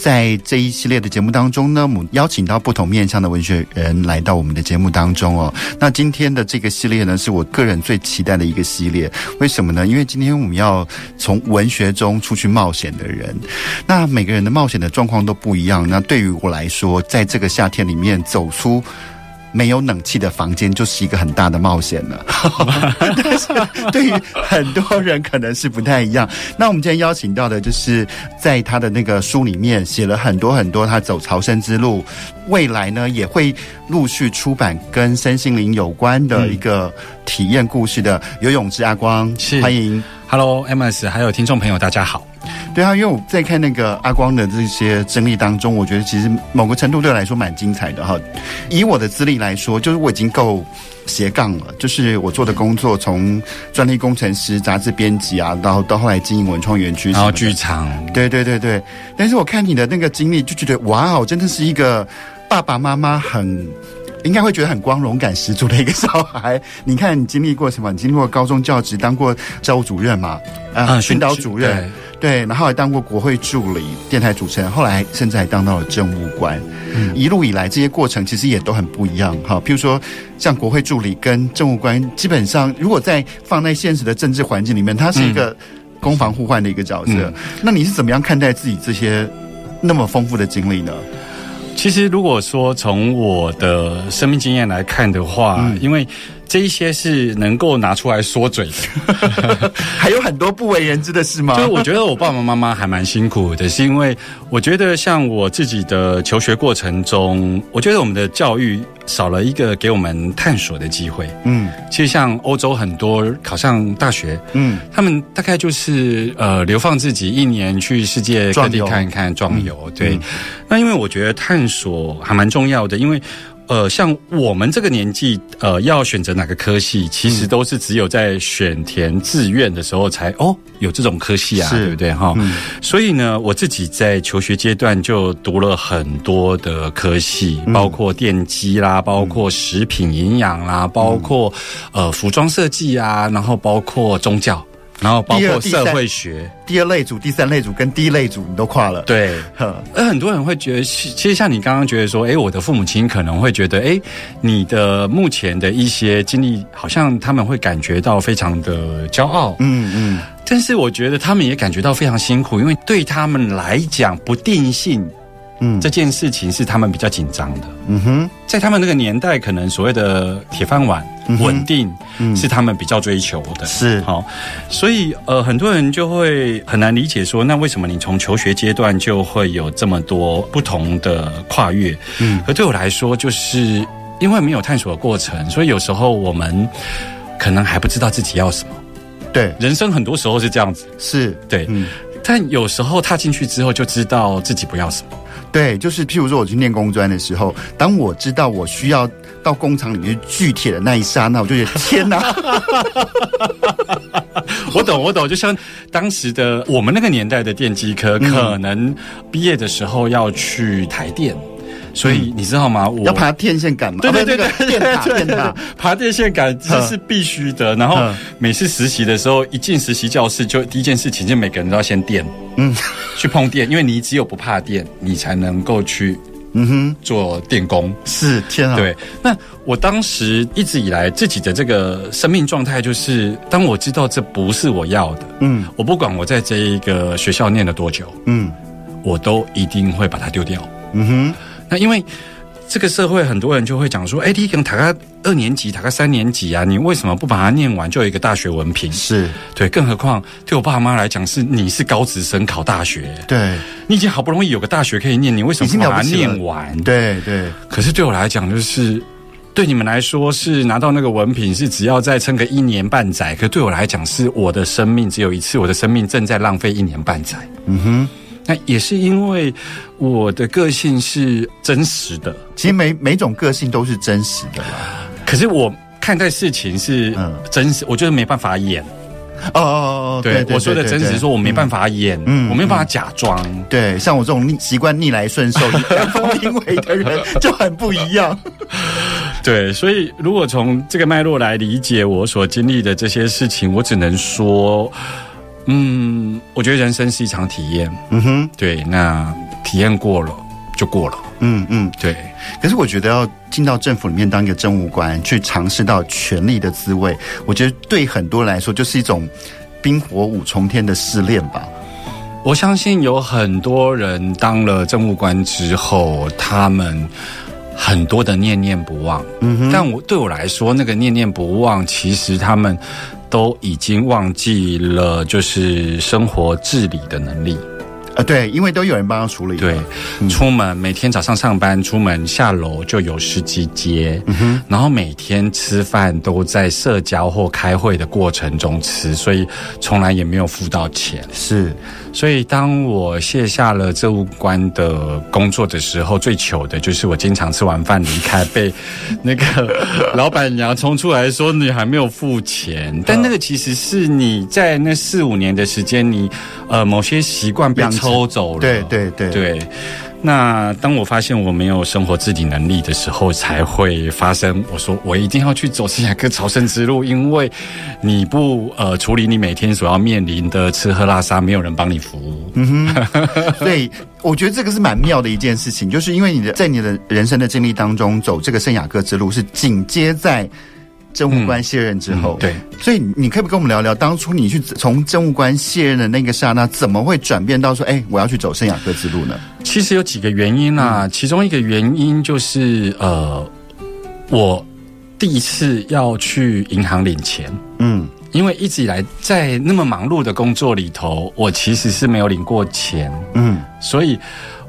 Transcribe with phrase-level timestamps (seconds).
[0.00, 5.52] 在这一系列的节目当中呢，我们邀请到不同面向的文学人来到我们的节目当中哦。
[5.78, 9.12] 那今天的这个系列呢，是我个人最期待的一个系列。
[9.40, 9.86] 为什么呢？
[9.86, 13.36] 因为今天我们要从文学中出去冒险的人。
[13.86, 15.86] 那每个人的冒险的状况都不一样。
[15.86, 18.82] 那对于我来说，在这个夏天里面走出。
[19.52, 22.24] 没有冷气的房间就是一个很大的冒险了，
[23.22, 23.48] 但是
[23.90, 26.28] 对于很多人可能是不太一样。
[26.56, 28.06] 那我们今天邀请到的，就是
[28.38, 32.04] 在他的那个书里面写了很多很多他走朝圣之路，
[32.48, 33.54] 未来呢也会
[33.88, 36.92] 陆续出版跟身心灵有关的一个
[37.24, 42.29] 体验故事的游泳之阿光，是欢迎，Hello Amos，还有听众朋友，大家好。
[42.74, 48.18] 对啊，因为我在看那个阿光的这些经历当中，我觉得其实某个程度对我来说蛮精彩的哈。
[48.70, 50.64] 以我的资历来说，就是我已经够
[51.06, 58.80] 斜杠了，就是我做的工作从专利工程师、杂志编辑啊，到到后来经营文创园区，然后剧场，对对对对。
[59.16, 62.06] 但是我看你的那个经历，就觉得哇哦，真的是一个
[62.48, 63.66] 爸爸妈妈很
[64.24, 66.60] 应该会觉得很光荣感十足的一个小孩。
[66.84, 67.92] 你看你经历过什么？
[67.92, 70.40] 你经历过高中教职，当过教务主任嘛？
[70.74, 71.90] 啊，训导主任。
[72.20, 76.60] 对，然后还当过国会助理、电台主持人，后来甚至还当到了政务官。
[76.92, 79.56] 嗯，一路以来这些过程其实也都很不一样哈。
[79.64, 79.98] 譬如说，
[80.36, 85.56] 像国会助理跟政务官，基本上如果在放在现实的政治环境里面，他是一个
[85.98, 87.12] 攻防互换的一个角色。
[87.14, 87.32] 嗯，
[87.62, 89.26] 那你是怎么样看待自己这些
[89.80, 90.92] 那么丰富的经历呢？
[91.80, 96.06] 其实，如果说从我的生命经验来看的话，嗯，因为。
[96.50, 101.54] 这一些是能够拿出来说嘴的， 还有很多不为人知的事吗？
[101.56, 104.18] 就我觉得我爸爸妈妈还蛮辛苦的，是因为
[104.48, 111.30] 我觉得像我自己的求学过程中，我觉得我们的教育少了一个给我们探索的机会。
[111.44, 119.78] 嗯，其实像欧洲很多考上大学，嗯，他们大概就是呃流放自己一年去世界各地看一看壮游。
[119.86, 120.20] 嗯，对，嗯，
[120.66, 123.22] 那因为我觉得探索还蛮重要的，因为。
[123.70, 132.34] 呃，像我们这个年纪，呃，要选择哪个科系，其实都是只有在选填志愿的时候才哦有这种科系啊，对不对哈？
[132.36, 132.52] 嗯。
[132.82, 141.52] 所以呢，我自己在求学阶段就读了很多的科系，包括电机啦，包括食品营养啦，包括
[141.92, 144.66] 呃服装设计啊，然后包括宗教。
[145.00, 149.02] 然后包括社会学，第二类组、第三类组跟第一类组你都跨了。
[149.02, 149.34] 对，
[149.94, 154.00] 而很多人会觉得，其实像你刚刚觉得说，哎，我的父母亲可能会觉得，哎，
[154.40, 159.56] 你的目前的一些经历，好像他们会感觉到非常的骄傲。
[159.58, 160.20] 嗯嗯。
[160.44, 165.08] 但是我觉得他们也感觉到非常辛苦，因为对他们来讲，不定性。
[165.62, 167.66] 嗯，这件事情是他们比较紧张的。
[167.86, 173.66] 嗯哼，在他们那个年代，可能所谓的铁饭碗、嗯、稳定，嗯是他们比较追求的。
[173.66, 174.24] 是好，
[174.68, 181.96] 所以呃，很多人就会很难理解说，那为什么你从求学阶段就会有这么多不同的跨越？
[182.20, 183.86] 嗯，而对我来说，就是
[184.20, 186.68] 因为没有探索的过程，所以有时候我们
[187.38, 188.74] 可能还不知道自己要什么。
[189.32, 190.86] 对，人生很多时候是这样子。
[190.98, 191.86] 是对，嗯，
[192.24, 195.16] 但有时候踏进去之后，就知道自己不要什么。
[195.52, 199.08] 对，就是譬如说，我去念工专的时候，当我知道我需要
[199.42, 202.22] 到工厂里面锯铁的那一刹那，我就觉得 天哪！
[204.74, 205.28] 我懂，我懂。
[205.28, 205.56] 就像
[205.90, 208.94] 当时的我们那个年代的电机科，嗯、可能
[209.30, 211.36] 毕业的时候要去台电。
[211.94, 212.88] 所以你知道吗？
[212.88, 214.00] 我要爬电线杆嘛？
[214.02, 217.74] 对对对对，电塔电塔，爬电线杆这是必须的。
[217.76, 217.96] 然后
[218.38, 222.24] 每次实习的时候，一进实习教室，就第一件事情，就每个人都要先电，
[222.56, 222.74] 嗯，
[223.16, 226.18] 去碰电，因为你只有不怕电，你才能够去，
[226.52, 227.92] 嗯哼，做电工。
[228.04, 228.76] 是天啊！
[228.76, 238.50] 对，那我当时一直以来自己的这个生命状态，就是当我知道这不是我要的，嗯，我不管我在这一个学校念了多久，嗯，
[239.02, 241.34] 我都一定会把它丢掉，嗯哼。
[241.70, 242.04] 那因为
[242.68, 248.92] 这个社会很多人就会讲说，哎，你可能读个二年级，读个三年级啊，你为什么不把它念完就有一个大学文凭？
[248.92, 253.56] 是对，更何况对我爸妈来讲，是你是高职生考大学，对，
[253.88, 256.76] 你已经好不容易有个大学可以念，你为什么不把它念完？
[256.82, 257.50] 对对。
[257.68, 259.02] 可是对我来讲，就是
[259.52, 267.36] 对你们来说是拿到那个文凭是只要再撑个一年半载，可对我来讲是我的生命只有一次，我的生命正在浪费一年半载。
[267.66, 268.08] 嗯哼。
[268.50, 269.54] 那也是因为
[269.96, 275.06] 我的个性是真实的，其实每每种个性都是真实的啦。
[275.24, 277.16] 可是我看待事情是
[277.48, 278.82] 真实，嗯、我觉得没办法演。
[279.54, 283.40] 哦哦哦，对，我说的真实是说我没办法演，嗯，我没办法假装。
[283.70, 285.60] 对，像我这种习惯逆来顺受、
[285.96, 288.36] 阳奉阴违的人 就很不一样。
[289.44, 294.92] 对，所以如果从这个脉络来理解我所经历的这些事情，我只能说，
[295.72, 297.88] 嗯，我觉得人生是一场体验。
[298.10, 299.32] 嗯哼，对，那
[299.62, 300.34] 体验过了
[300.76, 301.18] 就过了。
[301.38, 302.16] 嗯嗯，对。
[302.60, 309.28] 可是我觉得要进到政府里面当一个政务官，去尝试到权力的滋味，我觉得对很多人来说就是一种
[309.80, 311.62] 冰火五重天的试炼吧。
[312.42, 317.08] 我相信有很多人当了政务官之后，他们
[317.76, 319.24] 很多的念念不忘。
[319.40, 322.76] 嗯哼，但我对我来说，那个念念不忘，其实他们
[323.30, 327.56] 都已经忘记了，就是生活自理的能力。
[328.20, 329.56] 啊，对，因为都有人帮他处理。
[329.56, 329.76] 对，
[330.20, 339.46] 嗯、出门每天早上上班，出门下楼就有司机接，嗯哼，然后每天吃饭都在社交或开会的过程中吃，所以
[339.80, 341.24] 从来也没有付到钱。
[341.32, 341.74] 是。
[342.12, 348.72] 所以，当我卸下了这务官的工作的时候，最糗的就是我经常吃完饭离开，被
[349.22, 349.44] 那个
[350.14, 353.00] 老板娘冲出来说你还没有付钱。
[353.06, 356.28] 但那个其实是你在那四五年的时间，你
[356.68, 358.60] 呃某些习惯被抽走了。
[358.60, 359.58] 对对对对。
[360.22, 364.62] 那当我发现我没有生活自理能力的时候，才会发生。
[364.70, 367.50] 我说我一定要去走圣雅各朝圣之路，因为
[368.02, 372.50] 你不呃处理你每天所要面临的吃喝拉撒，没有人帮你服务。
[372.52, 373.06] 嗯哼，
[373.58, 373.90] 所以
[374.20, 380.46] 我觉得这个是蛮妙的一件事情，就是因为你的在你的人生的经历当中走这个圣雅各之路，是紧接在。
[381.12, 389.38] 政务官卸任之后，对，所以你可不可以跟我们聊聊，当初你去从政务官卸任的那个刹那，怎么会转变到说，哎，我要去走圣雅各之路呢？
[389.64, 393.44] 其实有几个原因啊，嗯、其中一个原因就是，呃，
[394.28, 394.64] 我
[395.18, 404.18] 第一次要去银行领钱，嗯，因为一直以来在那么忙碌的工作里头，我其实是没有领过钱，嗯，所以。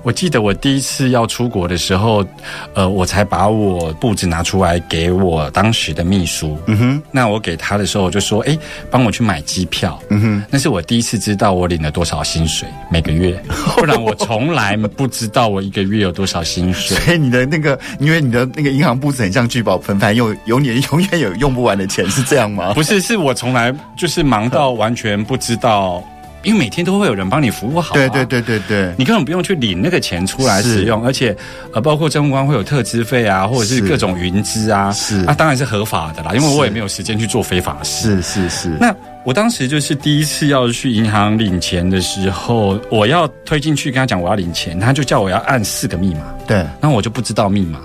[0.03, 2.25] 我记得我第一次要出国的时候，
[2.73, 6.57] 呃，我才把我簿子拿出来给我当时的秘书。
[6.65, 8.57] 嗯哼，那我给他的时候，我就说：“哎，
[8.89, 13.41] 帮我去买机票。”嗯哼，那是我第一次知道我领了多少薪水每个月，
[13.77, 16.97] 不然我从来不知道我一个月有多少薪水。
[16.97, 22.73] 所以你的那个，因为你的那个银行簿子很像聚宝盆，反正有有你 永远有用不完的钱，是这样吗？
[22.73, 26.03] 不是，是我从来就是忙到完全不知道。
[26.43, 31.35] 因为每天都会有人帮你服务好，啊，对对对对对，你根本不用去领那个钱出来使用，而且
[31.73, 35.23] 呃，包括政务官会有特支费啊，或者是各种云资啊，是。
[35.25, 38.69] 啊，当然是合法的啦，因为我也没有时间去做非法事，是是是。
[38.79, 47.79] 那我当时就是第一次要去银行领钱的时候，我要推进去跟他讲我要领钱，他就叫我要按四个密码，对，那我就不知道密码。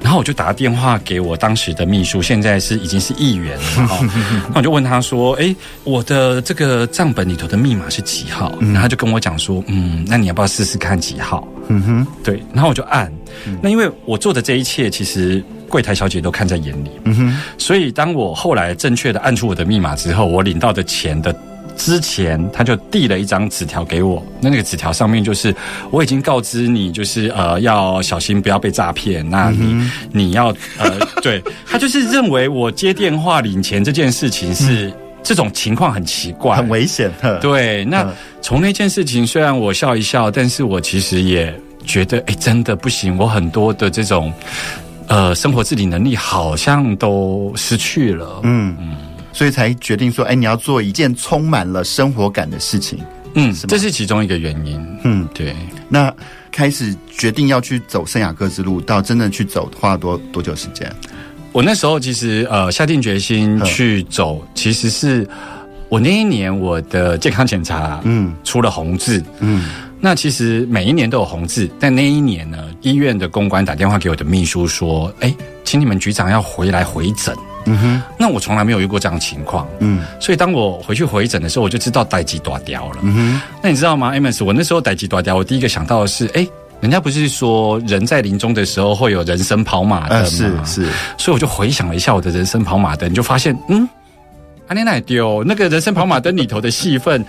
[0.00, 3.98] 然后我就打电话给我当时的秘书，现在是已经是议员了哈。
[4.50, 12.42] 那我就问他说：“哎，我的这个账本里头的密码是几号？”然后他就跟我讲说：“嗯，那你要不要试试看几号？”嗯哼，对。
[12.52, 13.12] 然后我就按。
[13.60, 16.90] 那因为我做的这一切，其实柜台小姐都看在眼里。
[17.04, 17.38] 嗯哼。
[17.58, 21.34] 所以当我后来正确的按出我的密码之后，我领到的钱的。
[21.76, 25.54] 之前他就递了一张纸条给我，那那个纸条上面就是
[25.90, 29.28] 我已经告知你，就是呃要小心不要被诈骗。
[29.28, 37.12] 那你、嗯、你要呃对，他就是认为我接电话领钱这件事情是、嗯、这种情况很奇怪，很危险。
[37.40, 41.54] 对，那从那件事情虽然我笑一笑，但是我其实也
[41.84, 44.32] 觉得哎真的不行，我很多的这种
[45.08, 48.40] 呃生活自理能力好像都失去了。
[48.42, 48.96] 嗯嗯。
[49.36, 52.98] 所以才决定说，哎，你要做一件充满了生活感的事情，
[53.34, 53.66] 嗯，是？
[53.66, 55.54] 这是其中一个原因，嗯，对。
[55.90, 56.10] 那
[56.50, 60.90] 开始决定要去走圣雅各之路，到真的去走，花了多多久时间？
[61.52, 65.28] 我那时候其实呃下定决心去走，其实是
[65.90, 69.68] 我那一年我的健康检查，嗯，出了红字，嗯。
[70.00, 77.36] 那其实每一年都有红字，但那一年呢，医院的公关打电话给我的秘书说，哎，请你们局长要回来回诊。
[77.66, 82.98] 嗯哼，那我从来没有遇过这样的情况，嗯，所以当我回去回诊的时候，我就知道代志大条了。
[83.02, 84.44] 嗯哼，那你知道吗，Amos？
[84.44, 86.46] 我那时候代志大条，我第一个想到的是，哎，
[86.80, 90.24] 人家不是说人在临终的时候会有人生跑马灯吗？
[90.24, 93.88] 呃、是是，所以我就回想了一下我的人生跑马灯，就发现，嗯，
[94.68, 97.24] 阿尼奶丢那个人生跑马灯里头的戏份。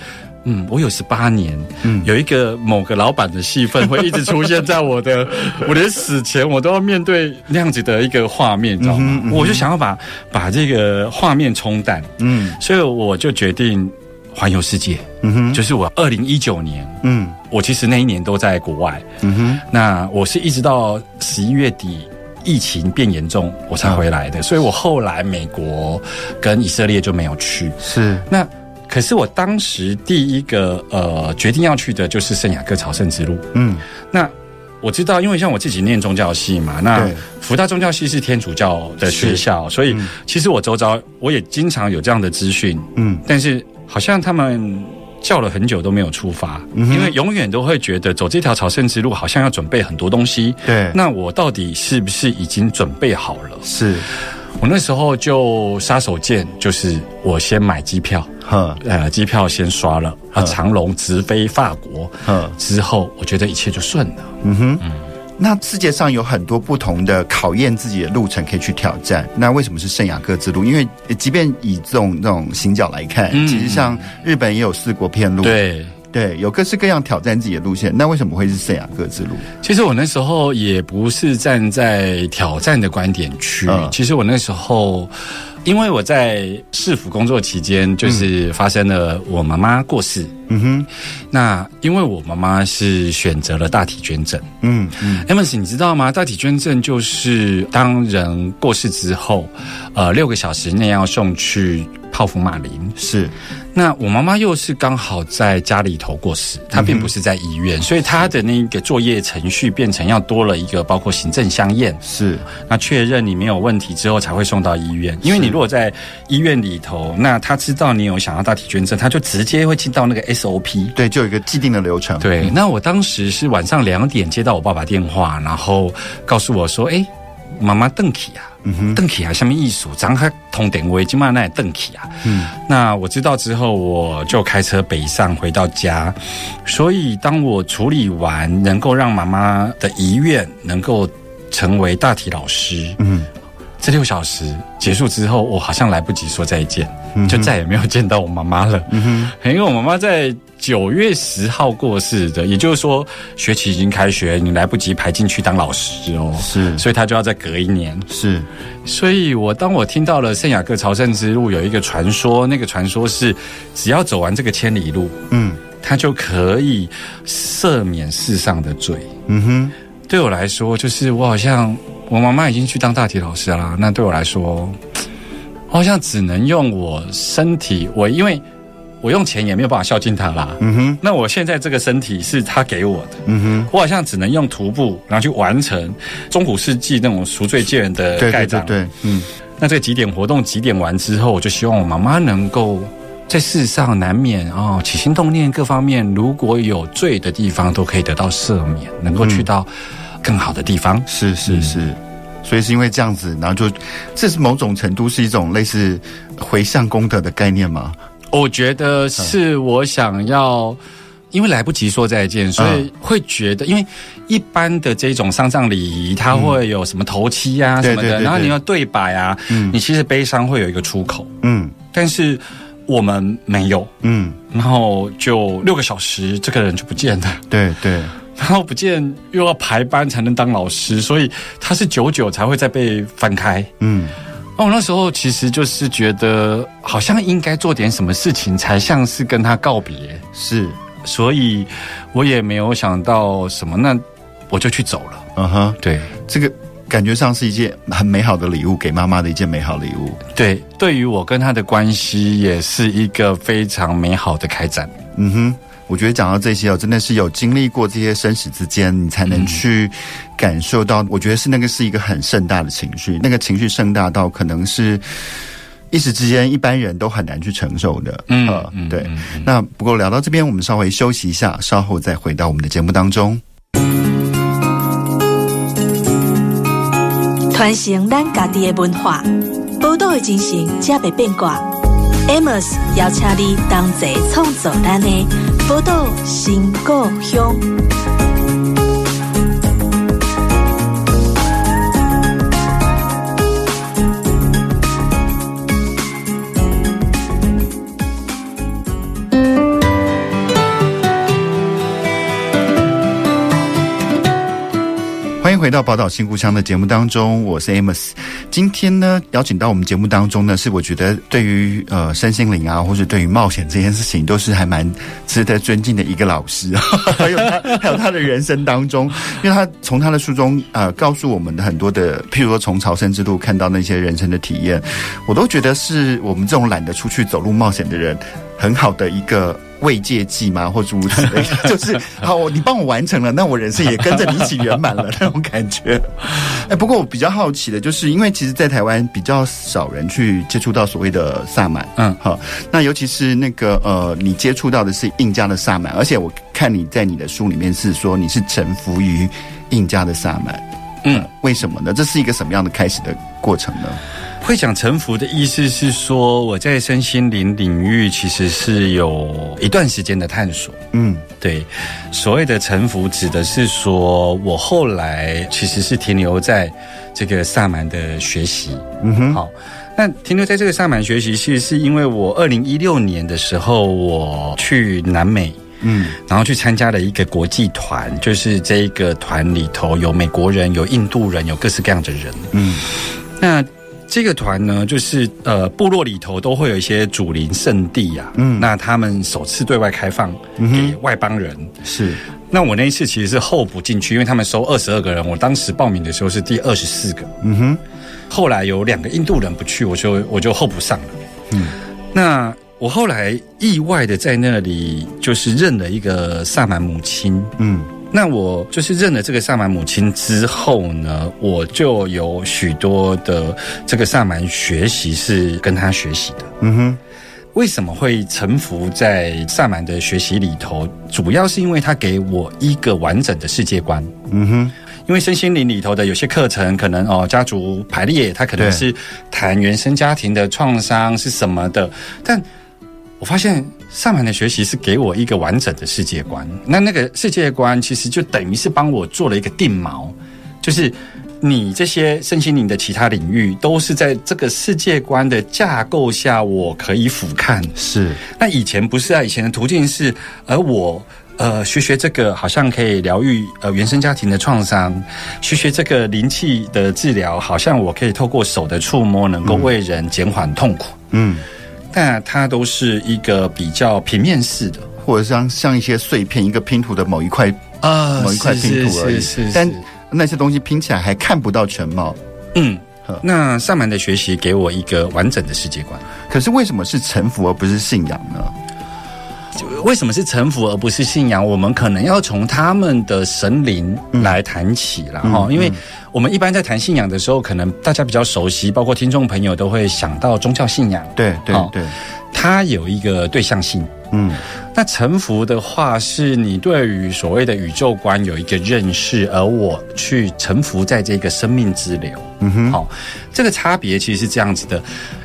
[0.50, 5.28] 嗯，我有十八年，嗯，有一个某个老板的戏份会一直出现在我的，
[5.68, 9.06] 我连死前我都要面对那样子的一个画面，你知道吗？
[9.06, 9.98] 嗯嗯、我就想要把
[10.32, 13.92] 把这个画面冲淡，嗯，所以我就决定
[14.34, 14.98] 环游世界。
[15.22, 19.02] 嗯哼，就是我二零一九年，嗯，我其实那一年都在国外。
[19.22, 22.08] 嗯哼，那我是一直到十一月底
[22.44, 24.40] 疫情变严重，我才回来的。
[24.40, 26.02] 嗯、所以我后来美国
[26.40, 27.70] 跟以色列就没有去。
[27.80, 28.48] 是，那
[28.88, 33.38] 可是我当时第一个呃决定要去的就是圣雅各朝圣之路。
[33.54, 33.76] 嗯，
[34.12, 34.30] 那。
[34.80, 37.10] 我知道，因为像我自己念宗教系嘛，那
[37.42, 44.80] 福大宗教系是天主教的学校，所以其实我周遭我也经常有这样的资讯，嗯，但是好像他们
[45.20, 53.58] 叫了很久都没有出发，嗯，因为永远都会觉得走这条朝圣之路好像要准备很多东西，对，那我到底是不是已经准备好了？
[53.64, 53.96] 是。
[54.60, 64.16] 我那时候就杀手锏，就是我先买机票，呵呃，机票先刷了，啊，长龙直飞法国，呵之后我觉得一切就顺了。
[64.44, 64.92] 嗯哼，嗯，
[65.38, 70.66] 那世界上有很多不同的考验自己的路程可以去挑战，那为什么是圣雅各之路？
[70.66, 70.88] 因为
[71.18, 75.86] 即便以这种这种行脚来看，嗯、其实像日本也有四国遍路，对。
[76.12, 79.32] 对，有各式各样挑战自己的路线，那为什么会是圣雅各之路？
[79.62, 85.10] 其实我那时候也不是站在挑战的观点去，嗯、其实我那时候。
[85.64, 90.26] 因为我在市府工作期间，就是发生了我妈妈过世。
[90.48, 90.86] 嗯哼，
[91.30, 94.40] 那因为我妈妈是选择了大体捐赠。
[94.62, 96.10] 嗯嗯，Amos，你知道吗？
[96.10, 99.46] 大体捐赠就是当人过世之后，
[99.94, 101.86] 呃，六个小时内要送去
[102.18, 102.72] 泡芙马林。
[102.96, 103.30] 是，
[103.76, 111.96] 那我妈妈又是刚好在家里头过世，她并不是在医院，嗯、所以她的那个作业程序变成要多了一个包括行政相验。
[112.02, 115.48] 是，那确认你没有问题之后才会送到医院，因为你。
[115.58, 115.92] 如果在
[116.28, 122.20] 医院里头，那他知道你有想要大体捐赠，他就直接会进到那个 SOP，对，就有一个既定的流程。
[122.20, 125.92] 对，那我当时是晚上两点接到我爸爸电话，然后
[126.26, 127.04] 告诉我说：“哎，
[127.60, 128.44] 妈妈邓启啊，
[128.96, 136.14] 邓启啊，下面艺术，咱还通电话，今晚那邓启啊。”嗯，那我知道之后，我就开车北上回到家。
[136.66, 141.10] 所以，当我处理完，能够让妈妈的遗愿能够
[141.52, 143.26] 成为大体老师，嗯。
[143.88, 148.84] 这六小时结束之后，我好像来不及说再见，嗯、就再也没有见到我妈妈了。
[148.92, 156.36] 嗯哼，因为我妈妈在九月十号过世的，也就是说学期已经开学，你来不及排进去当老师哦。
[156.42, 157.98] 是，所以她就要再隔一年。
[158.10, 158.42] 是，
[158.84, 163.34] 所以我当我听到了圣雅各朝圣之路有一个传说，那个传说是
[163.74, 166.90] 只要走完这个千里路，嗯，他就可以
[167.26, 168.98] 赦免世上的罪。
[169.28, 169.72] 嗯哼，
[170.10, 171.74] 对我来说，就是我好像。
[172.10, 174.70] 我妈妈已经去当大体老师啦，那对我来说，
[175.70, 178.42] 我好像只能用我身体，我因为
[179.02, 180.50] 我用钱也没有办法孝敬她啦。
[180.60, 183.18] 嗯哼，那我现在这个身体是她给我的。
[183.26, 185.94] 嗯哼，我好像只能用徒步，然后去完成
[186.30, 188.66] 中古世纪那种赎罪券的盖章。
[188.66, 189.22] 对，对，对，嗯。
[189.60, 192.80] 那这个集点活动几点完之后，我就希望我妈妈能够
[193.28, 199.66] 在世上难免哦起心动念各方面，如果有罪的地方都可以得到赦免，能够去到。
[200.28, 201.02] 更好的地方。
[201.08, 201.96] 是是是，
[202.44, 203.72] 所以是因为这样子，然后就
[204.14, 205.98] 这是某种程度是一种类似
[206.38, 207.94] 回向功德的概念吗？
[208.30, 210.76] 我觉得是我想要，
[211.32, 213.86] 因为来不及说再见，所以会觉得，因为
[214.28, 222.38] 一般的这种丧葬礼仪，它会有什么头七啊什么的，然后你要对白啊，嗯，你其实悲伤会有一个出口，嗯，但是
[222.86, 228.04] 我们没有，嗯，然后就六个小时，这个人就不见了，对对。
[228.40, 231.30] 然后不见又要排班才能当老师，所以
[231.60, 233.66] 他是久久才会再被翻开。
[233.80, 234.08] 嗯，
[234.58, 239.96] 那我那时候其实就是觉得好像应该做点什么事情，才像是跟他告别。
[240.34, 240.70] 是，
[241.04, 241.66] 所以
[242.14, 244.00] 我也没有想到什么，那
[244.50, 245.26] 我就去走了。
[245.36, 246.50] 嗯哼，对，这个
[246.88, 250.16] 感觉上是一件很美好的礼物，给妈妈的一件美好礼物。
[250.36, 254.88] 对，对于我跟他的关系也是一个非常美好的开展。
[255.18, 255.56] 嗯哼。
[255.88, 259.90] 我觉得讲到这些哦，真的是有经历过这些生死之间，你才能去
[260.38, 261.06] 感受到。
[261.10, 265.00] 我觉得是那个是一个很盛大的情绪，那个情绪盛大到可能是
[265.90, 268.24] 一时之间一般人都很难去承受的。
[268.28, 269.10] 嗯，嗯对。
[269.46, 273.40] 那不过聊到这边，我们稍微休息一下，稍后再回到我们的节目当中。
[277.54, 279.24] 传承咱家己的文化，
[279.80, 281.58] 宝岛的精神，才袂变卦。
[282.28, 285.08] Amos 邀请你同齐创造咱的
[285.68, 287.54] 宝岛新故乡。
[305.48, 308.10] 欢迎回到《宝岛新故乡》的节目当中，我是 Amos。
[308.52, 314.86] 今天呢，邀请到我们节目当中呢，是我觉得对于呃身心灵啊，或者对于冒险这件事情，都是还蛮
[315.26, 316.76] 值得尊敬的一个老师。
[317.18, 319.10] 还有他，还有他的人生当中，
[319.42, 324.84] 因为他从他的书中呃告诉我们的很多的，譬如说从朝圣之路看到那些人生的体验，
[325.30, 328.18] 我都觉得是我们这种懒得出去走路冒险的人
[328.58, 329.58] 很好的一个。
[329.82, 330.70] 慰藉剂吗？
[330.70, 336.02] 或诸如此类，就是好，你帮我完成了，那我人生也跟着你一起圆满了那种感觉。
[336.70, 342.40] 哎，不过我比较好奇的就是，因为其实，在台湾比较少人去接触到所谓的萨满，嗯，好，
[342.72, 349.28] 那尤其是那个呃，你接触到的是印加的萨满，而且我看你在你的书里面是说你是臣服于
[349.70, 350.62] 印加的萨满，
[351.04, 351.94] 嗯，为什么呢？
[351.94, 353.88] 这是一个什么样的开始的过程呢？
[354.42, 360.74] 会讲臣服的意思是说，我在身心灵领域其实是有一段时间的探索。
[360.94, 361.66] 嗯，对，
[362.14, 366.72] 所谓的臣服指的是说我后来其实是停留在
[367.14, 368.70] 这个萨满的学习。
[369.04, 369.50] 嗯哼，好，
[369.98, 382.34] 那停留在这个萨满学习，其实是因为我二零一六年的时候我去南美，嗯，然后去参加了一个国际团，就是这一个团里头有美国人、有印度人、有各式各样的人。
[382.54, 382.74] 嗯，
[383.42, 383.62] 那。
[384.08, 388.34] 这个团呢，就是呃，部落里头都会有一些祖林圣地呀、啊。
[388.38, 391.54] 嗯，那他们首次对外开放给外邦人。
[391.60, 392.14] 嗯、是，
[392.50, 397.22] 那我那一次其实是候补进去，因为他们收二十二个人，我当时报名的时候是第二十四个。
[397.44, 397.78] 嗯哼，
[398.30, 401.06] 后来有两个印度人不去，我就我就候补上了。
[401.52, 401.68] 嗯，
[402.14, 407.44] 那我后来意外的在那里就是认了一个萨满母亲。
[407.58, 407.82] 嗯。
[408.10, 416.46] 那我就是认了这个萨满母亲之后呢，我就有许多的这个萨满学习是跟他学习的。
[416.62, 416.98] 嗯哼，
[417.54, 420.88] 为什么会臣服在萨满的学习里头？
[421.12, 424.04] 主要是因为他给我一个完整的世界观。
[424.32, 424.72] 嗯哼，
[425.08, 428.94] 因为身心灵里头的有些课程，可能哦家族排列，它可能是
[429.30, 431.90] 谈原生家庭的创伤是什么的，
[432.24, 432.42] 但
[433.20, 433.64] 我发现。
[433.98, 440.08] 萨满的学习是给我一个完整的世界观，那那个世界观其实就等于是帮我做了一个定锚，
[440.62, 440.94] 就是
[441.40, 447.60] 你这些身心灵的其他领域都是在这个世界观的架构下，我可以俯瞰。
[447.74, 450.14] 是，那以前不是啊，以前的途径是，
[450.46, 451.04] 而我
[451.38, 454.94] 呃学学这个好像可以疗愈呃原生家庭的创伤，
[455.42, 460.86] 学学这个灵气的治疗，好像我可以透过手的触摸能够为人减缓痛苦。
[461.10, 461.36] 嗯。
[461.98, 469.20] 但它都是一个比较平面式的，或者像像一些碎片，一个拼图的某一块啊，某一块拼图而已。
[469.52, 469.68] 但
[470.12, 472.16] 那些东西拼起来还看不到全貌。
[472.54, 472.78] 嗯，
[473.24, 476.00] 那萨满的学习给我一个完整的世界观。
[476.30, 478.46] 可是为什么是臣服而不是信仰呢？
[479.84, 481.46] 为什么是臣服而不是信仰？
[481.46, 485.72] 我们可能要从他们的神灵来谈起了哈，嗯、因为
[486.12, 491.06] 我们一般在谈信仰的时候，可能大家比较熟悉，包括听众朋友都会想到宗教信仰。
[491.16, 491.84] 对对对，
[492.40, 493.84] 它有一个对象性。
[494.12, 494.32] 嗯，
[494.76, 502.12] 那臣服的话，是你对于所谓的宇宙观有一个认识，而我去臣服在这个生命之流。
[502.40, 502.88] 嗯哼，好，
[503.34, 504.80] 这个差别其实是这样子的。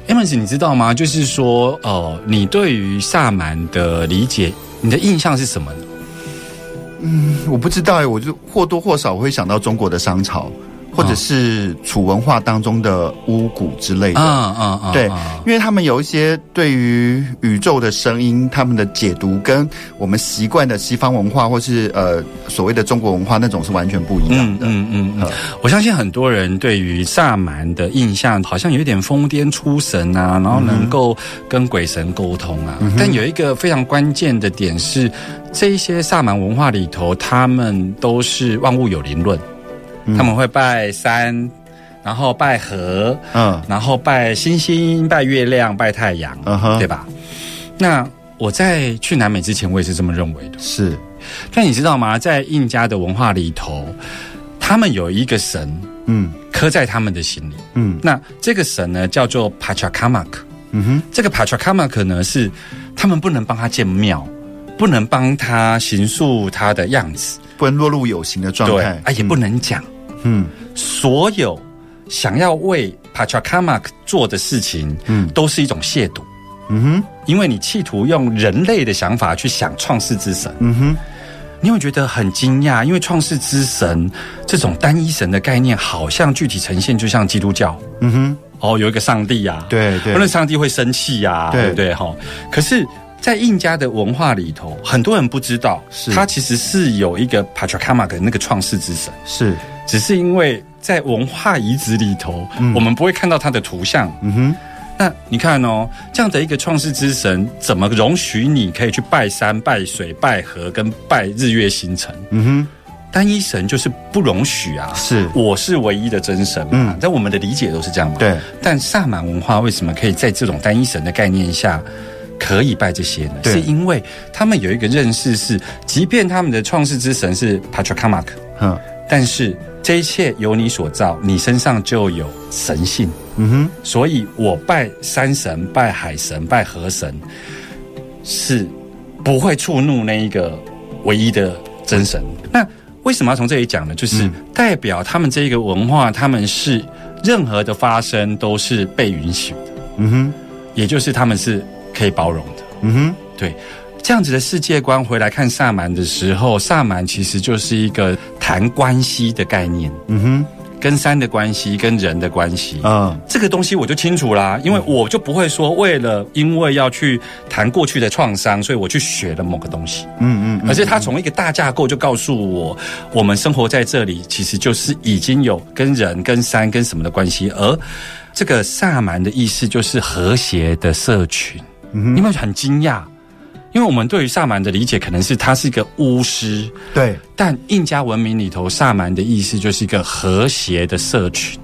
[0.08, 0.94] Amos，你知道吗？
[0.94, 5.84] 就是说，哦、呃，你对于萨满的理解，你的印象是什么呢？
[7.02, 10.50] 嗯，我不知道哎，我就或多或少会想到中国的商朝。
[10.94, 15.06] 或者是楚文化当中的巫蛊之类的，嗯嗯嗯，对，
[15.46, 24.66] 因为他们有一些对于宇宙的声音，他们的解读跟我们习惯的西方文化或是呃所谓的中国文化那种是完全不一样的。
[24.66, 25.30] 嗯嗯嗯，
[25.62, 31.16] 我相信很多人对于萨满的印象好像有一点疯癫出神啊，然后能够
[31.48, 32.78] 跟鬼神沟通啊。
[32.98, 35.10] 但有一个非常关键的点是，
[35.52, 39.38] 这一些萨满文化里头，他们都是万物有灵论。
[40.16, 41.50] 他们会拜山，
[42.02, 47.06] 然后拜河，嗯，然后拜星星、拜月亮、拜太阳，嗯哼，对吧？
[47.78, 48.06] 那
[48.38, 50.58] 我在去南美之前，我也是这么认为的。
[50.58, 50.98] 是，
[51.54, 52.18] 但你知道吗？
[52.18, 53.86] 在印加的文化里头，
[54.58, 60.26] 他们有一个神，嗯，刻在他们的心里，嗯，那这个神呢，叫做 Pachacamac，
[60.72, 62.50] 嗯哼，这个 Pachacamac 呢，是
[62.96, 64.26] 他们不能帮他建庙，
[64.76, 69.82] 不能帮他形塑他的样子，不能落入有形的状态，对，啊，也不能讲。
[70.22, 71.58] 嗯，所有
[72.08, 76.22] 想要为 Pachacamac 做的事情，嗯，都是一种亵渎。
[76.70, 80.54] 嗯哼，因为你企图用人类的想法去想创世之神。
[80.60, 80.96] 嗯哼，
[81.60, 84.10] 你会觉得很惊讶，因为创世之神
[84.46, 87.78] 这种单一神的概念，好像具体呈现就像基督教。
[88.00, 91.94] 嗯哼，哦，有一个上帝呀，对对，那上帝会生气呀，对不对？
[91.94, 92.14] 哈，
[92.50, 92.86] 可是。
[93.20, 99.54] 在印加的文化里头，很多人不知道，是他其实是有一个 Pachacamac 的那个创世之神，是
[99.86, 104.12] 只是因为在文化遗址里头，嗯、我们不会看到它的图像。
[104.22, 104.56] 嗯哼，
[104.98, 112.14] 那你看哦，这样的一个创世之神，怎么容许你可以去拜山、拜水、拜河跟拜日月星辰？
[112.30, 112.68] 嗯哼，
[113.12, 114.92] 单一神就是不容许啊！
[114.94, 116.70] 是，我是唯一的真神嘛。
[116.72, 118.16] 嗯，在我们的理解都是这样嘛。
[118.18, 121.82] 对，但萨满文化为什么可以在这种单一神的概念下？
[122.38, 123.34] 可以拜这些呢？
[123.44, 128.24] 是因为他们有一个认识是，即便他们的创世之神是 Pachacamac，
[128.60, 128.76] 嗯，
[129.08, 137.14] 但是这一切由你所造，你身上就有神性，嗯哼，所以我拜山神、拜海神、拜河神，
[138.22, 138.66] 是
[139.24, 140.58] 不会触怒那一个
[141.04, 142.22] 唯一的真神。
[142.52, 142.66] 那
[143.02, 143.94] 为什么要从这里讲呢？
[143.94, 146.84] 就是代表他们这一个文化，他们是
[147.24, 150.32] 任何的发生都是被允许的，嗯哼，
[150.74, 151.64] 也就是他们是。
[151.94, 153.54] 可以包容的，嗯哼，对，
[154.02, 160.44] 这样子的世界观回来看萨满的时候，萨满其实就是一个谈关系的概念，嗯哼，
[160.80, 172.76] 跟山的关系，跟人的关系，嗯，这个东西我就清楚啦，因为我就不会说为了因为要去谈过去的创伤，所以我去学了某个东西，嗯嗯，而是他从一个大架构就告诉我，
[173.12, 177.78] 我们生活在这里，其实就是已经有跟人、跟山、跟什么的关系，而
[178.34, 181.62] 这个萨满的意思就是和谐的社群。
[181.92, 183.02] 你们很惊讶，
[183.72, 187.18] 因为我们对于萨满的理解可能是他是一个巫师，对。
[187.34, 191.58] 但印加文明里头，萨满的意思就是一个和谐的社群。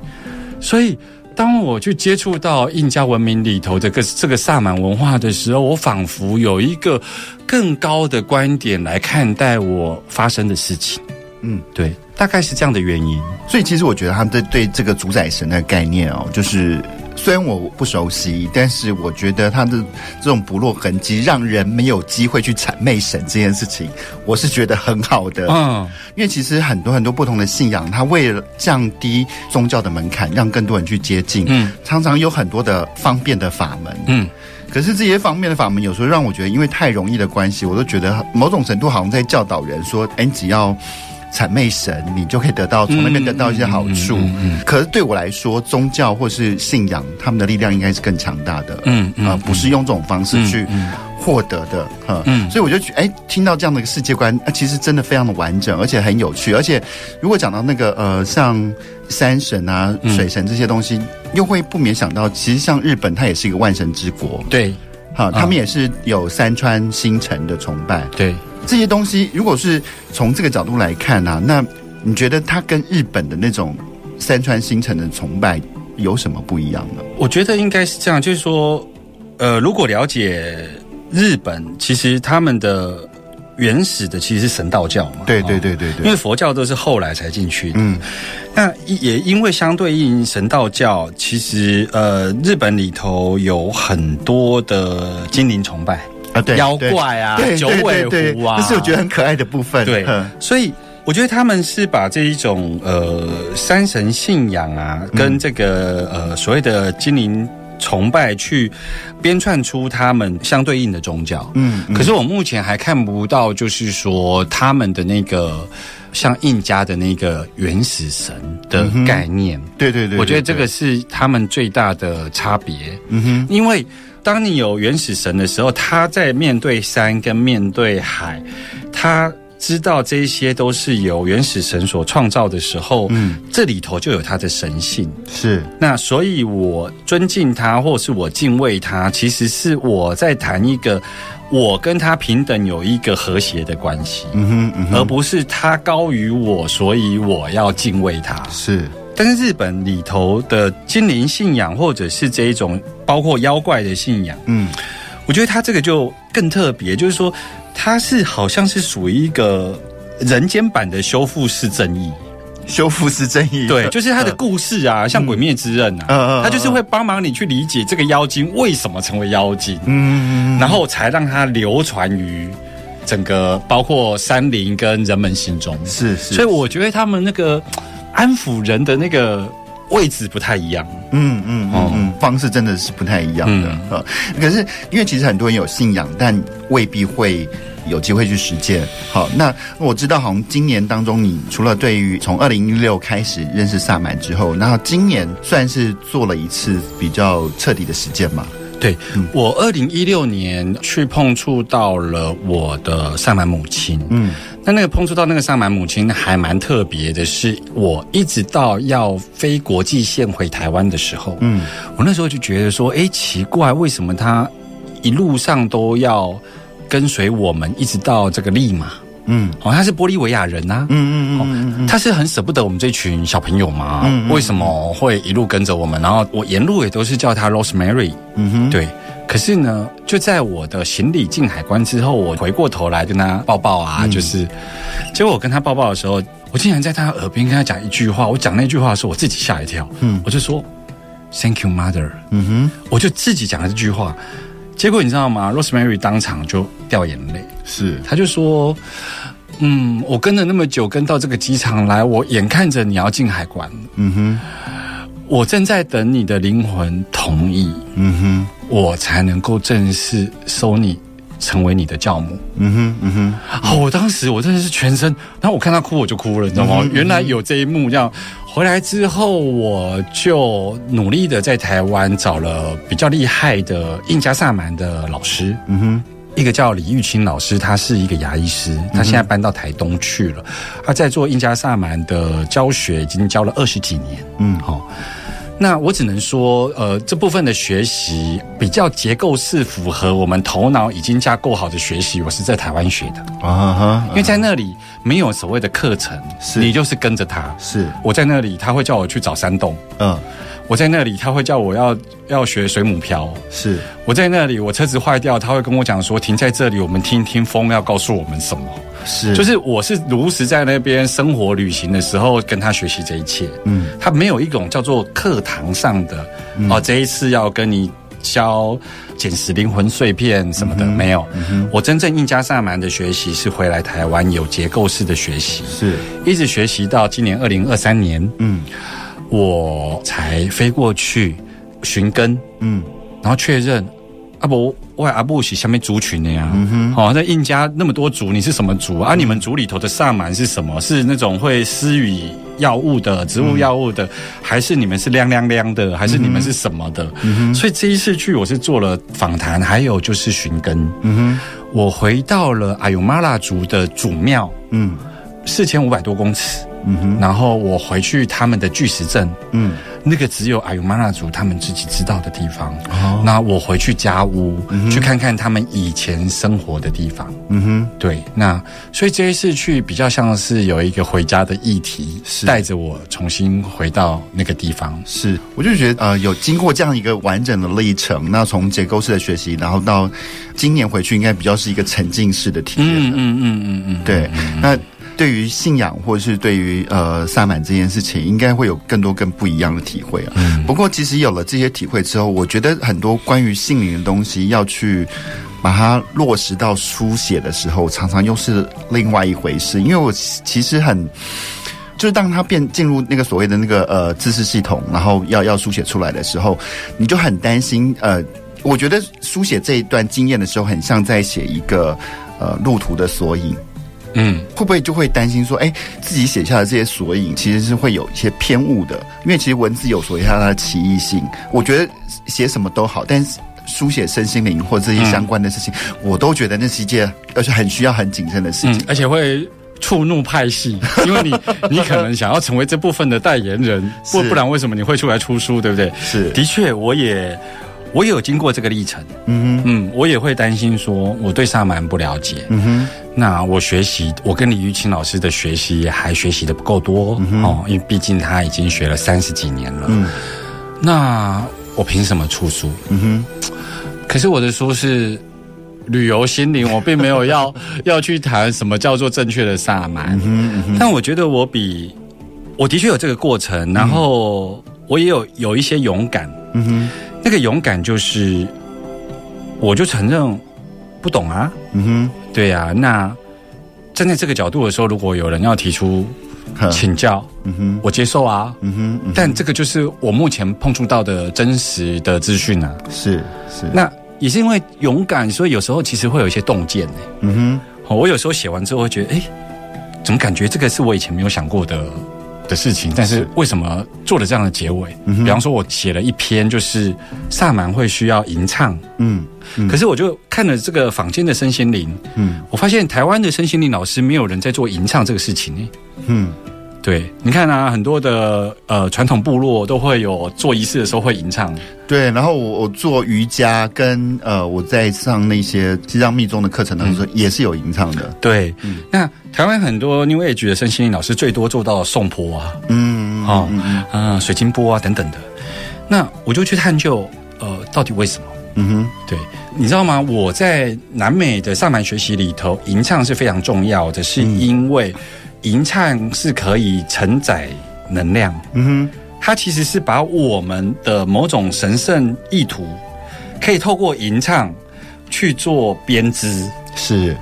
[0.59, 0.99] 所以，
[1.37, 7.01] 当我去接触到印加文明里头这个这个萨满文化的时候，我仿佛有一个
[7.47, 11.03] 更高的观点来看待我发生的事情。
[11.43, 13.21] 嗯，对，大概是这样的原因。
[13.47, 16.83] 所以，其实我觉得他们对对这个主宰神的概念哦，就是。
[17.21, 19.85] 虽然我不熟悉，但是我觉得他的
[20.23, 23.91] 这种不落痕迹，让人没有机会去谄媚神这件事情，
[24.25, 25.47] 我是觉得很好的。
[25.51, 34.29] 嗯，因为其实很多很多不同的信仰，它为了降低宗教的门槛，让更多人去接近，嗯，常常有很多的方便的法门，嗯，
[34.71, 40.75] 可是这些方便的法门，有时候让我觉得，因为太容易的关系，我都觉得某种程度好像在教导人说，哎，你只要。
[41.33, 44.19] 谄媚神，你就可以得到从那边得到一些好处。
[44.65, 48.79] 可是对我来说，宗教或是信仰，他们的力量应该是更强大的。
[48.87, 50.67] 嗯嗯，啊、呃，不是用这种方式去
[51.19, 51.85] 获得的。
[52.07, 56.53] 哈，嗯，所以我就觉得，哎，听到这样的一个世界观，其实真的非常的完整，而且很有趣。
[56.55, 56.83] 而且，
[57.21, 58.73] 如果讲到那个呃，像
[59.09, 64.43] 山神啊、水神这些东西，嗯、又会不免想到，其实像日本，它也是一个万神之国。
[64.49, 64.75] 对，
[65.15, 68.03] 哈，他们也是有山川星辰的崇拜。
[68.17, 68.35] 对。
[68.69, 71.65] 这些东西，如果是从这个角度来看啊，那
[72.05, 73.75] 你觉得它跟日本的那种
[74.19, 75.59] 山川星辰的崇拜
[75.97, 77.03] 有什么不一样呢？
[77.17, 78.87] 我觉得应该是这样，就是说，
[79.39, 80.69] 呃，如果了解
[81.11, 83.09] 日本，其实他们的
[83.57, 87.79] 原始的其实是神道教嘛，对对对对对，因为佛教都是后来才进去的。
[87.81, 87.99] 嗯，
[88.55, 96.05] 那也因为相对应神道教，其实呃，日本里头有很多的精灵崇拜。
[96.39, 99.85] 啊，对，妖怪啊，九尾狐啊，这是我觉得很可爱的部分。
[99.85, 100.07] 对，
[100.39, 100.73] 所以
[101.05, 107.49] 我觉得他们是把这一种呃山神信仰啊，跟这个呃所谓的精灵
[107.79, 108.71] 崇拜去
[109.23, 111.51] 编串出他们相对应的宗教。
[111.55, 115.67] 嗯，可是我目前还看不到，就是说他们的那个
[116.13, 118.35] 像印加的那个原始神
[118.69, 119.61] 的概念。
[119.79, 122.75] 对对对，我觉得这个是他们最大的差别。
[123.09, 123.85] 嗯哼，因为。
[124.29, 128.43] 当你有原始神的时候，他在面对山跟面对海，
[128.93, 135.11] 他知道这些都是由原始神所创造的时候，嗯，这里头就有他的神性。
[135.33, 141.01] 是，那所以我尊敬他，或是我敬畏他，其实是我在谈一个
[141.51, 148.47] 我跟他平等有一个和谐的关系，嗯哼，嗯哼，而不是他高于我，所以我要敬畏他。
[148.51, 148.87] 是。
[149.19, 154.69] 但是日本里头的精灵信仰，或者是这一种包括妖怪的信仰，嗯，
[155.27, 157.35] 我觉得它这个就更特别，就是说
[157.75, 159.77] 它是好像是属于一个
[160.21, 162.13] 人间版的修复式正义，
[162.69, 172.49] 修复式正义，对，就是它的故事啊，呃、像《鬼灭之刃》啊，它就是会帮忙你去理解这个妖精为什么成为妖精，嗯，然后才让它流传于
[173.05, 177.61] 整个包括山林跟人们心中，是是，所以我觉得他们那个。
[178.19, 179.49] 安抚人的那个
[179.91, 184.03] 位置不太一样，嗯嗯嗯嗯，方式真的是不太一样的啊。
[184.35, 184.59] 嗯、可是
[184.91, 186.37] 因为其实很多人有信仰，但
[186.69, 187.49] 未必会
[187.87, 188.85] 有机会去实践。
[189.13, 198.45] 好，那我知道，好像今年当中，你除了对于从二零一六开始认识萨满之后，然后今年算是做了一次比较彻底的实践嘛？
[198.81, 204.01] 对，嗯、我二零一六年去碰触到了我的上满母亲。
[204.11, 204.33] 嗯，
[204.65, 211.63] 那那个碰触到那个上满母亲还蛮特别的，是我一直到要飞国际线回台湾的时候，嗯，
[211.97, 214.49] 我那时候就觉得说，哎，奇怪，为什么他
[215.03, 216.39] 一路上都要
[216.89, 218.93] 跟随我们，一直到这个利马？
[219.29, 226.01] 嗯，哦，他是玻利维亚人呐、啊，嗯嗯嗯嗯，他是很舍不得我们这群小朋友嘛，嗯，嗯，为什么会一路跟着我们？
[226.01, 228.89] 然后我沿路也都是叫他 Rosemary，嗯哼，对。
[229.27, 234.49] 可是呢，就在我的行李进海关之后，我回过头来跟他抱抱啊，嗯、就是，
[235.13, 240.65] 结果我跟他抱抱的时候，我竟然在他耳边跟他讲一句话，我讲那句话的时候，我自己吓一跳，嗯，我就说
[241.31, 244.17] Thank you, mother，嗯哼，我就自己讲了这句话。
[244.79, 248.75] 结果你知道吗？Rosemary 当场就掉眼泪，是，他就说
[249.59, 254.41] ：“嗯，我跟了那么久，跟到这个机场来，我眼看着你要进海关，嗯哼，
[255.27, 260.99] 我正在等你的灵魂同意，嗯哼，我才能够正式收你。”
[261.41, 266.81] 成为你的教母，嗯哼，嗯哼，好，我当时我真的是全身，然后我看他哭，我就哭了，你知道吗？
[266.83, 268.11] 嗯、原来有这一幕，这样
[268.51, 280.45] 回来之后，我就努力的在台湾找了比较厉害的印加萨满的老师，嗯哼，一个叫李玉清老师，他是一个牙医师，他现在搬到台东去了，
[280.85, 284.85] 他在做印加萨满的教学，已经教了二十几年，嗯，好。
[285.61, 293.21] 那我只能说，呃，这部分的学习比较结构是符合我们头脑已经架构好的学习，我是在台湾学的。
[293.45, 296.59] 啊哈，因为在那里没有所谓的课程，是。
[296.59, 297.87] 你就是跟着他，是。
[298.03, 300.19] 我在那里他会叫我去找山洞，嗯，
[300.67, 301.97] 我在那里他会叫我要
[302.29, 303.79] 要学水母漂，是。
[304.05, 308.65] 我在那里我车子坏掉，他会跟我讲说停在这里，我们听听风要告诉我们什么。
[309.05, 313.49] 是，就是我是如实在那边生活旅行的时候跟他学习这一切。
[313.65, 317.91] 嗯，他没有一种叫做课堂上的，嗯、哦，这一次要跟你
[318.23, 318.79] 教
[319.17, 321.27] 捡拾灵魂碎片什么的，嗯、没有。
[321.51, 325.95] 嗯、我真正印加萨满的学习是回来台湾有结构式的学习，是。
[326.25, 328.63] 一直学习到今年二零二三年，嗯，
[329.31, 331.37] 我才飞过去
[331.83, 332.83] 寻根，嗯，
[333.23, 333.87] 然后确认。
[334.41, 336.51] 阿伯，喂阿布是下面族群的呀？
[336.55, 339.15] 嗯哼，好，在印加那么多族，你是什么族啊？
[339.15, 340.81] 你们族里头的萨满是什么？
[340.81, 342.23] 是那种会施予
[342.59, 344.09] 药物的植物药物的，
[344.41, 345.97] 还是你们是亮亮亮的？
[345.97, 347.11] 还是你们是什么的？
[347.23, 350.79] 嗯哼，所以这一次去，我是做了访谈，还有就是寻根。
[351.03, 351.41] 嗯哼，
[351.73, 354.97] 我回到了阿尤玛拉族的祖庙，嗯，
[355.47, 356.65] 四千五百多公尺。
[356.87, 359.73] 嗯哼，然后我回去他们的巨石阵，嗯，
[360.05, 362.73] 那个只有阿尤玛纳族他们自己知道的地方。
[362.91, 367.33] 哦，那我回去家屋，嗯，去看看他们以前生活的地方。
[367.49, 368.63] 嗯哼，对，那
[368.93, 374.99] 所以这一次去比较像是有一个回家的议题，是带着我重新回到那个地方。
[375.05, 380.11] 是，我就觉得呃，有经过这样一个完整的历程，那从结构式的学习，然后到
[380.55, 382.89] 今年回去，应该比较是一个沉浸式的体验。
[382.89, 384.31] 嗯嗯嗯嗯嗯，对，
[384.63, 384.79] 那。
[385.19, 390.33] 对于信仰，或者是对于呃萨满这件事情，应该会有更多更不一样的体会啊。
[390.37, 390.63] 嗯。
[390.65, 395.05] 不过，其实有了这些体会之后，我觉得很多关于心灵的东西，要去
[395.61, 399.83] 把它落实到书写的时候，常常又是另外一回事。
[399.83, 401.05] 因为我其实很，
[401.99, 406.57] 就是当它变进入那个所谓的那个呃知识系统，然后要要书写出来的时候，
[406.97, 407.93] 你就很担心。
[407.99, 408.23] 呃，
[408.63, 411.99] 我觉得书写这一段经验的时候，很像在写一个
[412.39, 413.57] 呃路途的索引。
[414.19, 418.97] 嗯，会不会就会担心说，哎，自己写下的这些索引其实是会有一些偏误的？
[419.25, 421.23] 因为其实文字有所谓它的奇异性。
[421.53, 421.89] 我觉得
[422.27, 429.49] 写什么都好，但是书写身心灵或这些相关的事情，嗯、我都觉得那是一件而且很需要很谨慎的事情，嗯、而且会
[429.81, 431.31] 触怒派系，因为你
[431.71, 435.93] 你可能想要成为这部分的代言人，不不然为什么你会出来出书，对不对？
[436.01, 437.39] 是，的确，我也。
[437.95, 450.07] 我也有经过这个历程，嗯哼，嗯，我也会担心说我对萨满不了解，嗯哼，那我学习，我跟李玉清老师的学习还学习的不够多，嗯，哦，因为毕竟他已经学了三十几年了，嗯，
[450.81, 452.71] 那我凭什么出书？
[452.91, 453.51] 嗯哼，
[454.07, 455.21] 可是我的书是
[455.87, 457.53] 旅游心灵，我并没有要
[457.85, 460.17] 要去谈什么叫做正确的萨满，
[460.79, 461.93] 但我觉得我比
[462.57, 466.89] 我的确有这个过程，然后我也有有一些勇敢，嗯哼。
[467.25, 468.47] 那个勇敢就是，
[469.59, 470.39] 我就承认
[471.01, 472.73] 不懂啊，嗯哼，对呀、啊。
[472.73, 473.17] 那
[473.95, 476.05] 站在这个角度的时候，如果有人要提出
[476.71, 479.13] 请教，嗯哼，我接受啊，嗯哼，嗯哼。
[479.15, 483.67] 但这个就是我目前碰触到的真实的资讯啊，是是。
[483.73, 487.97] 那也是因为勇敢，所以有时候其实会有一些洞见呢，嗯哼。
[487.97, 489.23] 我有时候写完之后会觉得，哎，
[490.05, 491.83] 怎么感觉这个是我以前没有想过的
[492.49, 494.97] 的事情，但是为什么做了这样的结尾？
[495.05, 496.95] 嗯、比方说，我写了一篇，就是
[497.31, 499.25] 萨满会需要吟唱，嗯，
[499.57, 505.69] 嗯，可是我就看了这个坊间的身心灵，嗯，我发现台湾的身心灵老师没有人在做吟唱这个事情呢，
[506.07, 506.33] 嗯。
[506.89, 511.55] 对，你看啊，很多的呃传统部落都会有做仪式的时候会吟唱。
[511.87, 518.05] 对，然后我我做瑜伽跟呃我在上那些西藏密宗的课程当中也是有吟唱的。
[518.23, 525.19] 对，嗯、那台湾很多 New Age 的身心灵老师最多做到颂钵啊，嗯，哦，嗯、呃，水晶钵啊等等的。
[525.89, 527.07] 那我就去探究，
[527.39, 528.25] 呃，到底为什么？
[528.55, 529.19] 嗯哼，对，
[529.55, 530.01] 你知道吗？
[530.01, 534.91] 我在南美的萨满学习里头，吟唱是非常重要的，是因为。
[535.43, 537.49] 吟唱是可以承载
[537.89, 542.67] 能量，嗯哼，它其实是把我们的某种神圣意图，
[543.41, 544.53] 可以透过吟唱
[545.11, 546.49] 去做编织。
[546.75, 547.17] 是，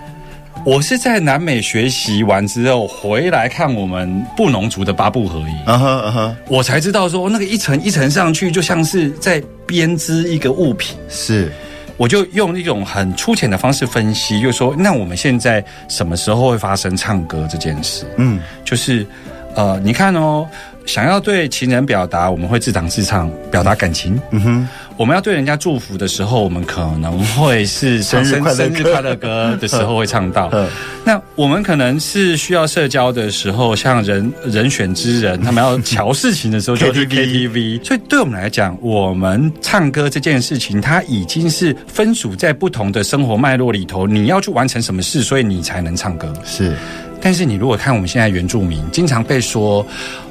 [0.64, 10.96] 我是在南美学习完之后回来看我们布农族的八部合一，嗯哼嗯哼，我才知道说那个一层一层上去，就像是在编织一个物品。
[11.08, 11.52] 是。
[11.96, 18.04] 我就用一种很粗浅的方式分析，就是说，那我们现在什么时候会发生唱歌这件事？
[18.18, 19.06] 嗯，就是，
[19.54, 20.46] 呃，你看哦，
[20.86, 24.18] 想要对情人表达，我们会自弹自唱，表达感情。
[24.30, 24.68] 嗯哼。
[24.98, 30.50] 我们要对人家祝福的时候，我们可能会是生日 生日快乐歌的时候会唱到。
[31.04, 37.84] 那我们可能是需要社交的时候，像人人选之人，他们要乔事情的时候 就去 KTV。
[37.84, 44.06] 所以对我们来讲，我们唱歌这件事情，它已经是分属在不同的生活脉络里头。
[44.06, 46.32] 你要去完成什么事，所以你才能唱歌。
[46.42, 46.74] 是，
[47.20, 49.86] 但是你如果看我们现在原住民，经常被说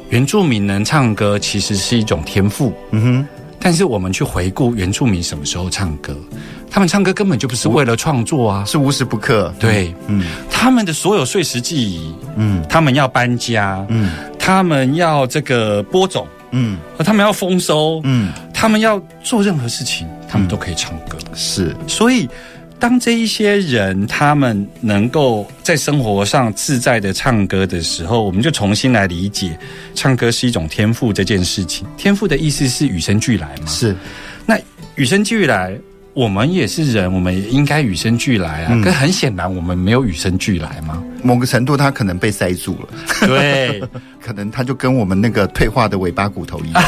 [0.10, 2.74] 原住民能唱歌，其实是一种天赋。
[2.92, 3.28] 嗯哼。
[3.58, 6.16] 但是我们去回顾原住民什么时候唱歌，
[6.70, 9.52] 他们唱歌根本就不是为了创作啊，是无时不刻。
[9.60, 21.18] 对，嗯，他们的所有碎石记忆，嗯，他们要搬家，嗯，他们要这个播种，嗯，他们要丰收，嗯，他们要做任何事情，他们都可以唱歌。
[21.34, 22.30] 是，所以。
[22.78, 29.58] 当这一些人他们能够在生活上自在的唱歌的时候，我们就重新来理解，
[29.96, 31.88] 唱歌是一种天赋这件事情。
[31.98, 33.68] 天赋的意思是与生俱来嘛？
[33.68, 33.96] 是。
[34.46, 34.60] 那
[34.96, 35.76] 与生俱来，
[36.16, 38.70] 我们也是人，我们也应该与生俱来啊。
[38.72, 41.04] 嗯、可很显然，我们没有与生俱来嘛。
[41.22, 43.28] 某个程度，它可能被塞住了。
[43.28, 43.84] 对，
[44.24, 46.84] 可能它就跟我们那个退化的尾巴骨头一样。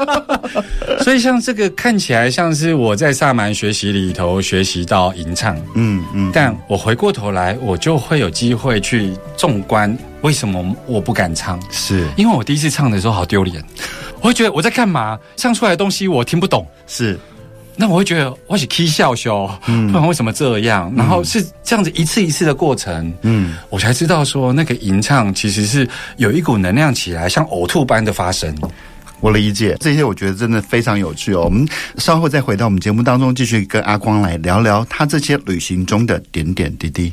[1.04, 13.62] 所以，像这个看起来像是我在萨满学习里头学习到吟唱，嗯嗯，但我回过头来，我就会有机会去纵观为什么我不敢唱，是因为我第一次唱的时候好丢脸，
[14.22, 17.18] 我会觉得我在干嘛，唱出来的东西我听不懂，是。
[17.80, 20.92] 那我会觉得我是 K 笑笑，嗯，不然为什么这样？
[20.96, 28.52] 然后是这样子一次一次的过程，嗯，我才知道说那个吟唱其实是有一股能量起来，像呕吐般的发生。
[29.20, 31.42] 我理解这些，我觉得真的非常有趣哦。
[31.42, 31.66] 我们
[31.98, 37.12] 稍后再回到我们节目当中，继续跟阿光来聊聊他这些旅行中的点点滴滴。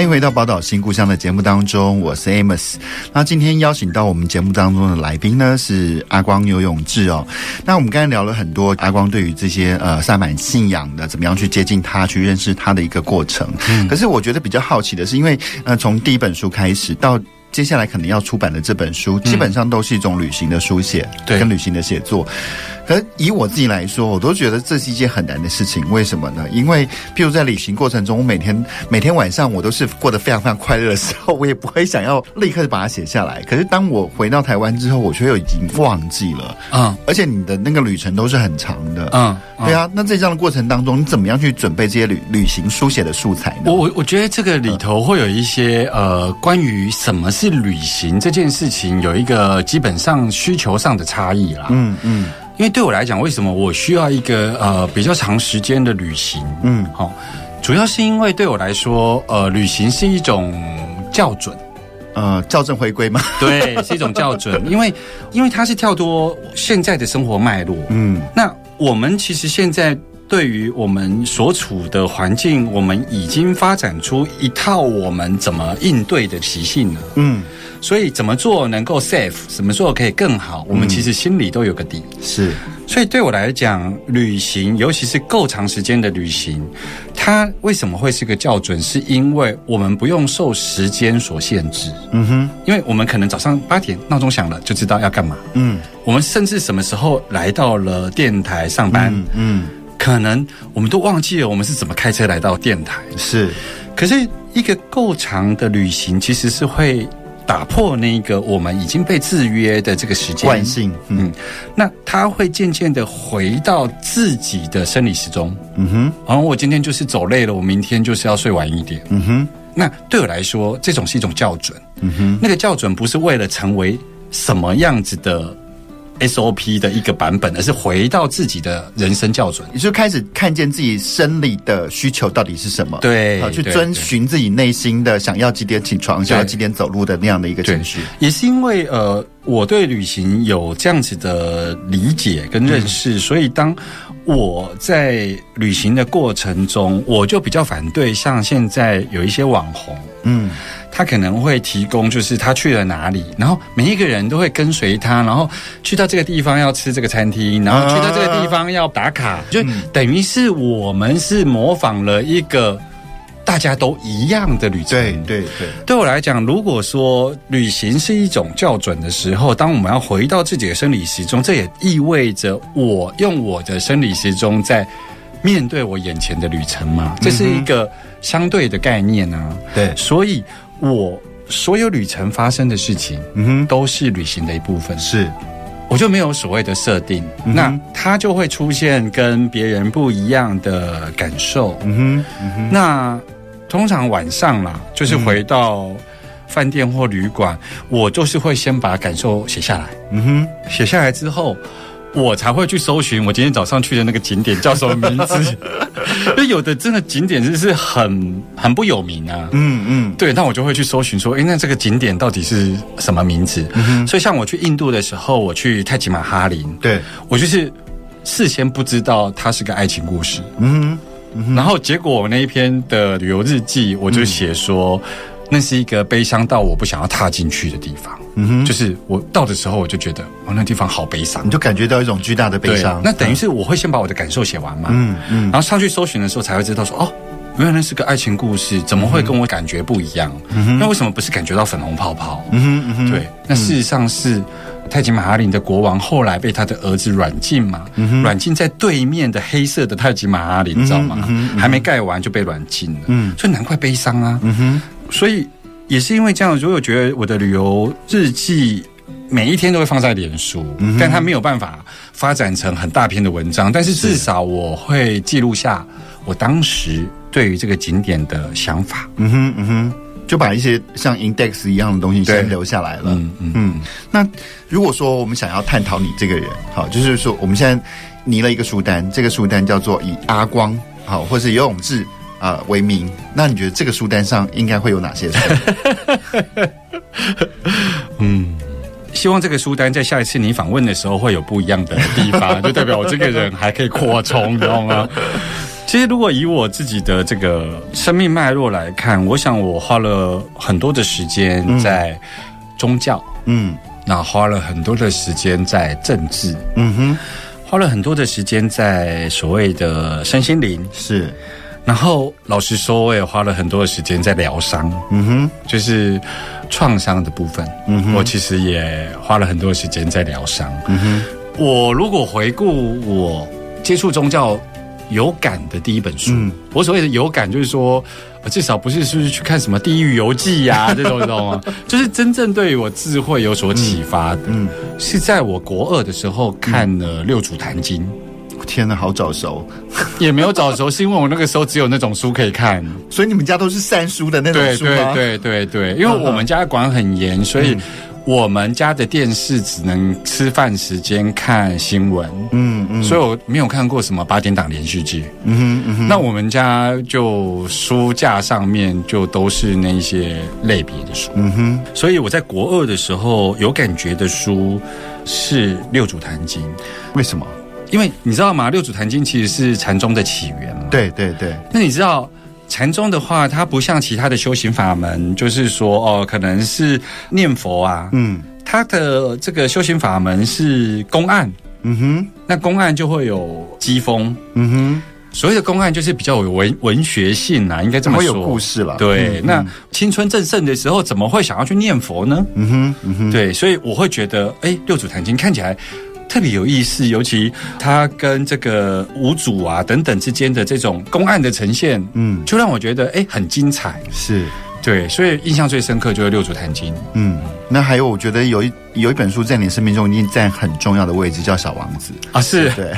[0.00, 2.76] 欢迎回到宝岛新故乡的节目当中，我是 Amos。
[3.12, 7.22] 那今天邀请到我们节目当中的来宾呢，是阿光牛永志哦。
[7.66, 13.46] 那我们刚才聊了很多阿光对于这些呃萨满信仰的，怎么样去接近他，去认识他的一个过程。
[13.68, 13.86] 嗯。
[13.88, 17.20] 可是我觉得比较好奇的是，因为呃从第一本书开始到
[17.52, 22.26] 接下来可能要出版的这本书，基本上都是一种旅行的书写，对，跟旅行的写作。
[22.86, 25.88] 可以我自己来说，我都觉得这是一件很难的事情。
[25.92, 26.48] 为什么呢？
[26.50, 26.84] 因为，
[27.14, 33.42] 譬如在旅行过程中，我每天每天晚上我都是过得非常非常快乐的时候，我也不会想要立刻把它写下来。
[33.42, 36.56] 可是当我回到台湾之后，我却又已经忘记了。
[36.72, 39.08] 嗯，而且你的那个旅程都是很长的。
[39.12, 39.88] 嗯，对啊。
[39.92, 43.72] 那在这样的过程当中，你怎么样去准备这些旅旅行书写的素材呢？
[43.72, 51.66] 我我我觉得这个里头会有一些呃，关于什么是旅行这件事情，有一个基本上需求上的差异啦。
[51.70, 52.26] 嗯嗯。
[52.58, 56.44] 因为对我来讲，为什么我需要一个呃比较长时间的旅行？
[56.62, 57.12] 嗯，好、哦，
[57.62, 60.52] 主要是因为对我来说，呃，旅行是一种
[61.10, 61.56] 校准，
[62.12, 63.18] 呃，校正回归嘛？
[63.40, 64.92] 对，是一种校准，因为
[65.32, 67.74] 因为它是跳脱现在的生活脉络。
[67.88, 69.94] 嗯，那我们其实现在
[70.30, 77.00] 对于我们所处的环境，我们已经发展出一套我们怎么应对的习性了。
[77.16, 77.42] 嗯，
[77.80, 82.04] 所以怎么做能够 safe，怎么做可以更好，我们其实心里都有个底。
[82.22, 82.52] 是，
[82.86, 86.64] 所以对我来讲，旅行，尤其是够长时间的旅行，
[87.12, 88.80] 它为什么会是个校准？
[88.80, 91.90] 是因为我们不用受时间所限制。
[92.12, 95.36] 嗯哼，因为我们可能早上八点闹钟响了就知道要干嘛。
[95.54, 99.12] 嗯，我们甚至什么时候来到了电台上班。
[99.34, 99.64] 嗯。
[99.64, 103.02] 嗯可能我们都忘记了我们是怎么开车来到电台。
[103.18, 103.50] 是，
[103.94, 107.06] 可是一个够长的旅行，其实是会
[107.46, 110.90] 打破那个我们已经被制约的这个时间惯性。
[111.08, 111.30] 嗯，
[111.76, 115.54] 那他会渐渐的回到自己的生理时钟。
[115.76, 119.02] 嗯哼，然后我今天就是走累了，我明天就是要睡晚一点。
[119.10, 121.78] 嗯哼，那对我来说，这种是一种校准。
[122.00, 123.98] 嗯哼，那个校准不是为了成为
[124.30, 125.54] 什么样子的。
[126.20, 138.00] SOP 的一个版本，而是回到自己的人生校准，你就开始看见自己生理的需求到底是什么，对，去遵循自己内心的想要几点起床，想要几点走路的那样的一个程序。
[138.18, 143.74] 也是因为呃，我对旅行有这样子的理解跟认识，嗯、所以当
[144.24, 150.50] 我在旅行的过程中，我就比较反对像现在有一些网红，嗯。
[150.92, 155.48] 他可能会提供，就是他去了哪里，然后每一个人都会跟随他，然后
[155.82, 159.62] 去到这个地方要吃这个餐厅，然后去到这个地方要打卡，就
[159.92, 162.78] 等于是我们是模仿了一个
[163.44, 164.90] 大家都一样的旅程。
[164.90, 174.86] 对对对，对我来讲，如果说旅行是一种校准的时候，当我们要回到自己的生理时钟，这也意味着我用我的生理时钟在
[175.40, 177.88] 面对我眼前的旅程嘛，这是一个
[178.20, 179.56] 相对的概念啊。
[179.72, 180.42] 对，所以。
[180.80, 184.98] 我所有旅程发生的事情，嗯哼，都是旅行的一部分。
[184.98, 185.30] 是，
[185.88, 191.78] 我就没有所谓的设定，嗯、那它就会出现跟别人不一样的感受。
[191.84, 193.20] 嗯哼，嗯哼，那
[193.68, 195.90] 通常晚上啦，就是回到
[196.46, 197.58] 饭店或旅馆，
[197.90, 199.86] 嗯、我就是会先把感受写下来。
[200.12, 201.56] 嗯哼，写下来之后。
[202.14, 205.56] 我才会去搜寻我今天早上去的那个景点叫什么名字，
[206.36, 209.48] 因为有的真的景点就是很很不有名啊。
[209.52, 213.64] 嗯嗯，对，那我就会去搜寻说，哎，那这个景点到底是什么名字？
[213.74, 214.06] 嗯。
[214.06, 217.72] 所以像我去印度的时候，我去泰姬玛哈林，对，我就是
[218.24, 220.42] 事先不知道它是个爱情故事。
[220.58, 220.98] 嗯
[221.34, 225.00] 哼，然后结果我那一篇的旅游日记，我就写说。
[225.04, 225.10] 嗯
[225.52, 233.00] 那是一个悲伤到我不想要踏进去的地方，嗯哼，就是我到的时候，我就觉得哦，那地方好悲伤，你就感觉到一种巨大的悲伤。
[233.04, 237.12] 那等于是我会先把我的感受写完嘛，嗯嗯，然后上去搜寻的时候才会知道说哦，
[237.58, 240.32] 原来那是个爱情故事，怎么会跟我感觉不一样？
[240.50, 242.44] 嗯，那为什么不是感觉到粉红泡泡？
[242.52, 244.42] 嗯哼嗯哼，对，那事实上是
[244.90, 247.84] 泰姬玛哈林的国王后来被他的儿子软禁嘛，
[248.22, 251.16] 软禁在对面的黑色的泰姬玛哈林，你知道吗？
[251.56, 254.82] 还没盖完就被软禁了，嗯，所以难怪悲伤啊，嗯哼。
[255.12, 255.44] 所以
[255.90, 258.80] 也是因为这样，所以我觉得我的旅游日记
[259.28, 263.72] 每一天都会放在脸书，嗯、但它没有办法发展成很大篇的文章。
[263.72, 265.84] 但是至少我会记录下
[266.24, 269.08] 我当时对于这个景点的想法。
[269.16, 269.92] 嗯哼嗯哼，
[270.28, 273.06] 就把一些像 index 一样的东西先留下来了。
[273.06, 273.80] 嗯嗯嗯。
[274.12, 274.24] 那
[274.68, 277.84] 如果说我们想要探讨你这个人，好，就是说我们现在
[278.24, 282.06] 拟了一个书单，这个书单叫做以阿光好，或是游泳志。
[282.40, 285.38] 啊，为名，那你觉得这个书单上应该会有哪些书？
[288.18, 288.56] 嗯，
[289.12, 295.06] 希望这个书单在下一次你访问的时候会有不一样的地方， 就代表我这个人还可以扩充，你知道吗？
[295.86, 302.18] 其实，如果以我自己的这个生命脉络来看，我想我花了很多的时间在
[302.78, 303.76] 宗教，嗯，
[304.06, 307.18] 那花了很多的时间在政治，嗯哼，
[307.66, 311.34] 花了很多的时间在所谓的身心灵，是。
[311.84, 316.20] 然后，老实说，我也花了很多的时间在疗伤，嗯哼，就是
[316.68, 321.22] 创伤的部分，嗯哼，我其实也花了很多的时间在疗伤，嗯哼。
[321.58, 323.46] 我如果回顾我
[323.82, 324.58] 接触宗教
[325.10, 328.02] 有感的第一本书，嗯、我所谓的有感，就是说，
[328.50, 331.60] 至少不是是不是去看什么《地狱游记》呀 这种，你知道吗？
[331.88, 338.02] 就是真正对于我智慧有所启发的，嗯，嗯是在我国二的时候看了《六祖坛经》。
[338.70, 339.66] 天呐，好早熟，
[340.20, 345.12] 也没有早熟，是因为我那个时候只有那种书可以看，所以你们家都是善书的那种书吗？
[345.12, 347.76] 对对对对对，因为我们家管很严，所以
[348.24, 364.80] 我们家的电视只能吃饭时间看新闻，嗯嗯，所以我没有看过什么八点档连续剧，嗯哼嗯哼，那我们家就书架上面就都是那些类别的书，嗯哼，所以我在国二的时候有感觉的书
[365.24, 366.62] 是《六祖坛经》，
[367.14, 367.44] 为什么？
[367.90, 368.70] 因为你知道吗？
[368.70, 370.82] 六祖坛经其实是禅宗的起源嘛。
[370.90, 371.54] 对对对。
[371.72, 372.30] 那你知道
[372.68, 385.02] 禅宗的话，它不像其他的修行法门，就是说哦，可能是念佛啊，嗯，它的这个修行法门是公案，嗯哼，那公案就会有机锋，嗯哼。
[385.32, 388.24] 所谓的公案就是比较有文文学性啊，应该这么说。
[388.24, 388.96] 有故事了。
[388.96, 392.44] 对，嗯、那青春正盛的时候，怎么会想要去念佛呢？
[392.56, 393.30] 嗯哼，嗯哼。
[393.30, 395.76] 对，所以我会觉得，哎，六祖坛经看起来
[396.30, 404.00] 特别有意思，尤其他跟这个五祖啊等等之间的这种公案的呈现，嗯，就让我觉得，哎，很精彩。
[404.12, 404.46] 是，
[404.80, 406.94] 对，所以印象最深刻就是六祖坛经。
[407.14, 407.36] 嗯，
[407.68, 412.94] 那还有，我觉得有一有一本书在你生命中已经占很重要的位置，叫《小王子》啊，是对，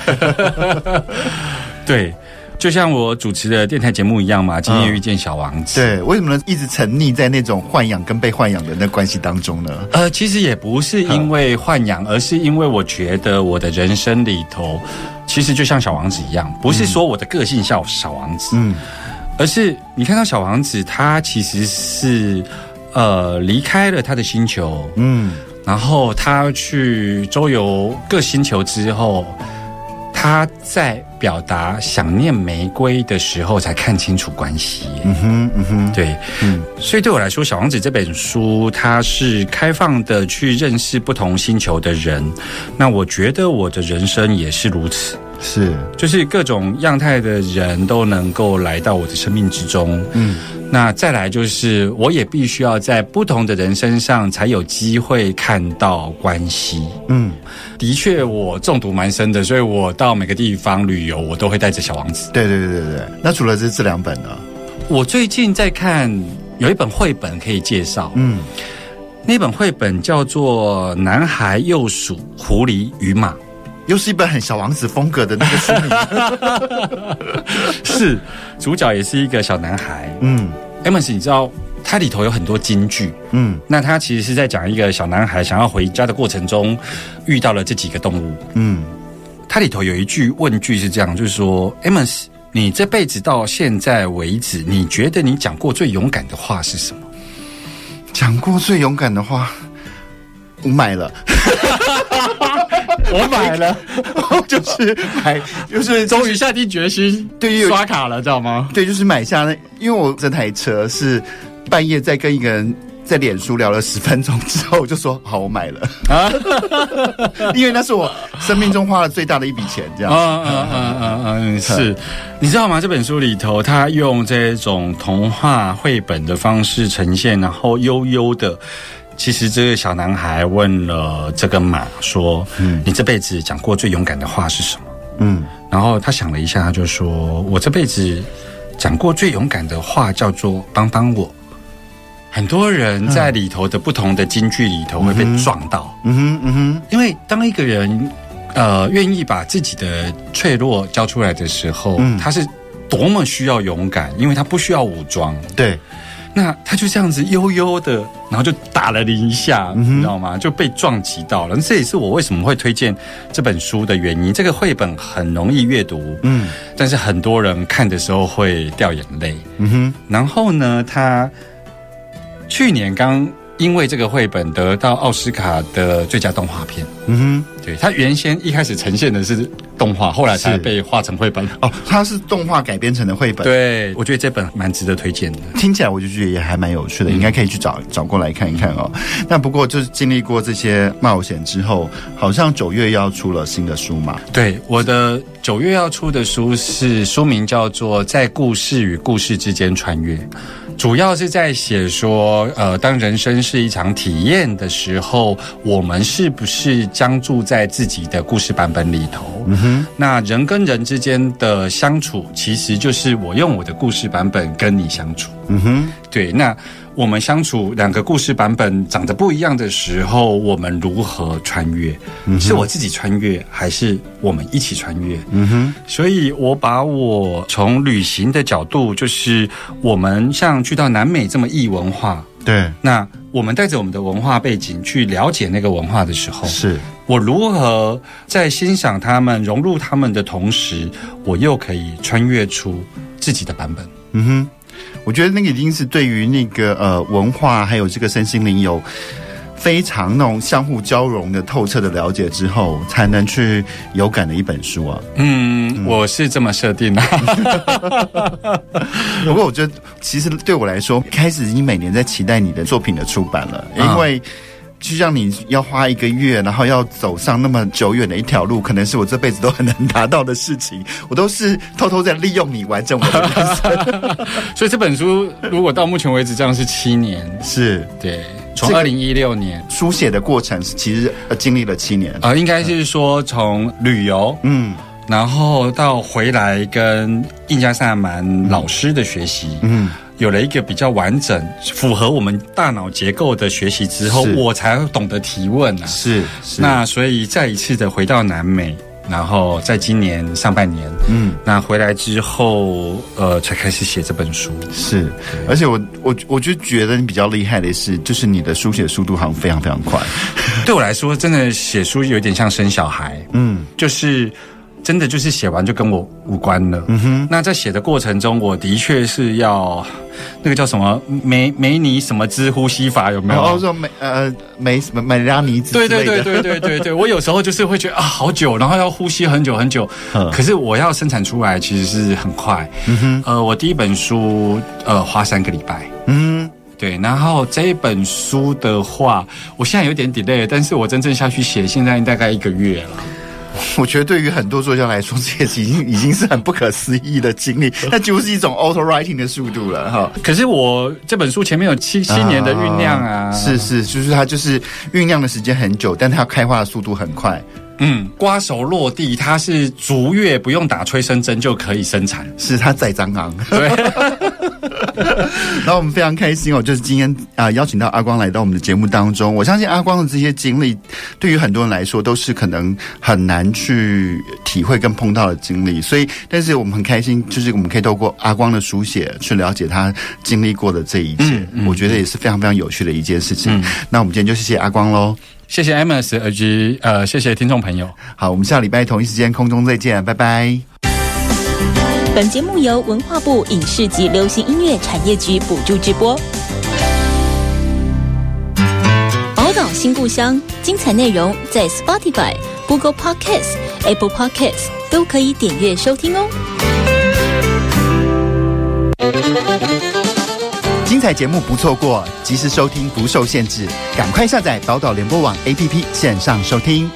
[1.87, 2.15] 对。
[2.63, 5.81] 就像我主持的电台节目一样嘛，今天遇见小王子。
[5.81, 6.41] 对，为什么呢？
[6.47, 9.73] 一直沉溺在那种豢养跟被豢养的那关系当中呢？
[9.91, 14.81] 呃，其实也不是因为豢养，而是因为我觉得我的人生里头，
[15.27, 18.77] 其实就像小王子一样，不是说我的个性像小王子，嗯，
[19.39, 22.45] 而是你看到小王子，他其实是
[22.93, 25.33] 呃离开了他的星球，嗯，
[25.67, 29.27] 然后他去周游各星球之后。
[30.15, 34.89] 他在表达想念玫瑰的时候，才看清楚关系。
[35.05, 42.25] 嗯哼，嗯哼，对，嗯，所以对我来说，《小王子》这本书，它是开放的去认识不同星球的人。
[42.77, 45.17] 那我觉得我的人生也是如此。
[45.41, 50.05] 是，就是各种样态的人都能够来到我的生命之中。
[50.15, 50.37] 嗯，
[50.75, 56.83] 那再来就是，我也必须要在不同的人身上才有机会看到关系。
[57.09, 57.31] 嗯，
[57.79, 62.31] 的确，我中毒蛮深的，所以我到每个地方旅游，我都会带着小王子。
[62.33, 63.01] 对对对对对。
[63.23, 64.31] 那除了这这两本呢？
[64.89, 66.11] 我最近在看
[66.57, 68.11] 有一本绘本可以介绍。
[68.15, 68.39] 嗯，
[69.27, 73.33] 那本绘本叫做《男孩、幼鼠、狐狸与马》。
[73.93, 75.91] 又 是一本很小王子风格的那个书名，
[77.85, 78.19] 是
[78.59, 80.09] 主角也是一个小男孩。
[80.23, 80.51] 嗯
[80.83, 81.51] ，Amos，你知道
[81.85, 83.13] 它里头有很多金句。
[83.33, 86.77] 嗯，那他其实是在讲一个小男孩想要回家的过程中
[87.27, 88.35] 遇到了这几个动物。
[88.55, 88.83] 嗯，
[89.47, 97.03] 它里头有一句问句是这样，就是说，Amos，你这辈子到现在为止，你觉得你讲过最勇敢的话是什么？
[98.15, 99.51] 讲过最勇敢的话，
[100.63, 101.13] 我买了。
[103.13, 103.77] 我买了，
[104.49, 105.41] 就是买，
[105.71, 108.69] 就是终于下定决心，对于刷卡了，知道吗？
[108.73, 111.23] 对，就是买下那，因为我这台车是
[111.69, 116.33] 半夜在跟一个人在脸书聊了十分钟之后，我就说好，我买了啊，
[117.55, 118.11] 因为那是我
[118.41, 120.19] 生命中花了最大的一笔钱，这样子。
[120.19, 121.95] 嗯嗯嗯嗯嗯，是，
[122.41, 122.81] 你知道吗？
[122.81, 128.59] 这本书里头，他用这种童话绘本的方式呈现，然后悠悠的。
[129.17, 134.85] 其实这个小男孩问了这个马说：“嗯，你这辈子讲过最勇敢的话是什么？”
[135.19, 138.23] 嗯，然后他想了一下，他就说：“我这辈子
[138.79, 141.33] 讲过最勇敢的话叫做帮帮我。”
[142.31, 145.95] 很多人在里头的不同的金句里头会被撞到。
[146.05, 148.11] 嗯哼，嗯哼，因为当一个人
[148.55, 152.45] 呃愿意把自己的脆弱交出来的时候，嗯，他是
[152.89, 155.37] 多么需要勇敢，因为他不需要武装。
[155.55, 155.79] 对。
[156.35, 157.97] 那他就这样子悠悠的，
[158.31, 160.39] 然后就打了你一下，嗯、你知道吗？
[160.39, 161.57] 就被撞击到了。
[161.61, 162.97] 这也是我为什么会推荐
[163.33, 164.33] 这本书的原因。
[164.33, 169.37] 这个绘本很容易阅读，嗯，但是很多人看的时候会掉眼泪。
[169.59, 169.95] 嗯哼。
[170.09, 171.31] 然后呢，他
[172.49, 173.29] 去年刚
[173.63, 176.85] 因为这个绘本得到奥斯卡的最佳动画片。
[177.07, 177.45] 嗯哼。
[177.65, 179.49] 对，它原先一开始呈现的是。
[179.79, 183.43] 动画后来才被画成绘本哦，它是动画改编成的绘本。
[183.43, 188.89] 对，我觉得这本蛮值得推荐的，听起来我就觉得也还蛮有趣的，嗯、应该可以去找找过来看一看哦。
[189.29, 194.21] 那不过就是经历过这些冒险之后，好像九月要出了新的书嘛？
[194.33, 200.15] 对，我的九月要出的书是书名叫做《在故事与故事之间穿越》。
[200.83, 209.45] 主要是在写说，呃，当人生是一场体验的时候，我们是不是将住在自己的故事版本里头？
[209.47, 209.87] 嗯哼。
[209.97, 215.31] 那人跟人之间的相处，其实就是我用我的故事版本跟你相处。
[215.47, 215.89] 嗯哼。
[216.11, 216.57] 对，那。
[216.95, 221.99] 我们相处两个故事版本长得不一样的时候，我们如何穿越？
[222.27, 225.19] 嗯、是我自己穿越，还是我们一起穿越？
[225.31, 225.75] 嗯哼。
[225.87, 229.49] 所以我把我从旅行的角度，就是
[229.81, 232.71] 我们像去到南美这么异文化，对。
[232.83, 240.91] 那我们带着我们的文化背景去了解那个文化的时候，是我如何在欣赏他们、融入他们的同时，
[241.25, 242.85] 我又可以穿越出
[243.19, 243.89] 自己的版本。
[244.13, 244.51] 嗯哼。
[245.05, 248.81] 我觉得那个已经是对于那个呃文化还有这个身心灵有
[249.57, 253.65] 非常那种相互交融的透彻的了解之后，才能去
[253.95, 255.01] 有感的一本书啊。
[255.17, 257.03] 嗯，嗯我是这么设定的。
[259.25, 264.21] 不过我觉得，其实对我来说，开始已经每年在期待你的作品的出版了，因为。
[264.83, 270.85] 就像你要花一个月，然后要走上那么久远的一条路，可能是我这辈子都很难达到的事情。
[271.09, 274.27] 我都是偷偷在利用你完整我的人生。
[274.57, 278.25] 所以这本书如果到目前为止这样是七年，是对，
[278.57, 284.75] 从二零一六年书写的过程，其实经历了七年啊、呃，应该是说从旅游，嗯，
[285.09, 289.91] 然后到回来跟印加萨满老师的学习，嗯。
[290.19, 291.45] 有了一个比较完整、
[291.75, 295.87] 符合我们大脑结构的学习之后，我才懂得提问啊。
[295.87, 296.63] 是，是。
[296.63, 298.77] 那所以再一次的回到南美，
[299.09, 304.53] 然后在今年上半年，嗯，那回来之后，呃，才开始写这本书。
[304.73, 305.11] 是，
[305.49, 309.99] 而且我我我就觉得你比较厉害的是，就是你的书写速度好像非常非常快。
[310.65, 313.21] 对我来说，真的写书有点像生小孩。
[313.33, 314.31] 嗯，就是。
[314.83, 316.83] 真的就是写完就跟我无关了。
[316.89, 319.87] 嗯哼，那在写的过程中，我的确是要
[320.43, 323.41] 那个叫什么梅梅尼什么之呼吸法有没有？
[323.41, 325.73] 然后说梅呃梅什么梅拉尼兹。
[325.73, 329.89] 对对对对对对对，我有时候就是会觉得啊好久，然后要呼吸很久很久。
[330.15, 332.69] 嗯，可是我要生产出来其实是很快。
[332.89, 335.87] 嗯哼，呃，我第一本书呃花三个礼拜。
[336.07, 339.25] 嗯，对，然后这一本书的话，
[339.57, 342.91] 我现在有点 delay，但是我真正下去写，现在大概一个月了。
[343.79, 350.11] 我觉得对于很多作家来说，这也是已经已经是很不可思议的经历， 那就是一种 auto writing 的速度了哈。
[350.23, 354.61] 可是我这本书前面有七七年的酝酿啊，是是，就是它就是
[354.93, 357.43] 酝酿的时间很久，但它开花的速度很快。
[357.85, 363.35] 嗯，瓜熟落地，它是逐月不用打催生针就可以生产，是它在张昂。
[363.51, 363.69] 对，
[365.67, 369.35] 然后我们非常开心哦，就是今天啊、呃、邀请到阿光来到我们的节目当中。
[369.35, 370.79] 我相信阿光的这些经历，
[371.19, 375.83] 对于很多人来说都是可能很难去体会跟碰到的经历。
[375.83, 381.25] 所以，但是我们很开心，就是我们可以透过阿光的书写去了解他经历过的这一切。
[381.25, 383.53] 嗯嗯、我觉得也是非常非常有趣的一件事情。
[383.61, 385.17] 嗯、那我们今天就谢谢阿光喽。
[385.53, 387.87] 谢谢 Amos 以及呃，谢谢听众朋友。
[388.17, 390.59] 好，我们下礼拜同一时间空中再见，拜拜。
[392.15, 396.19] 本节目由文化部影视及流行音乐产业局补助直播。
[399.37, 402.35] 宝岛新故乡，精彩内容在 Spotify、
[402.67, 406.27] Google Podcasts、Apple Podcasts 都可以点阅收听哦。
[411.03, 416.89] 精彩节目不错过，及时收听不受限制，赶快下载宝岛联播网 APP 线上收听。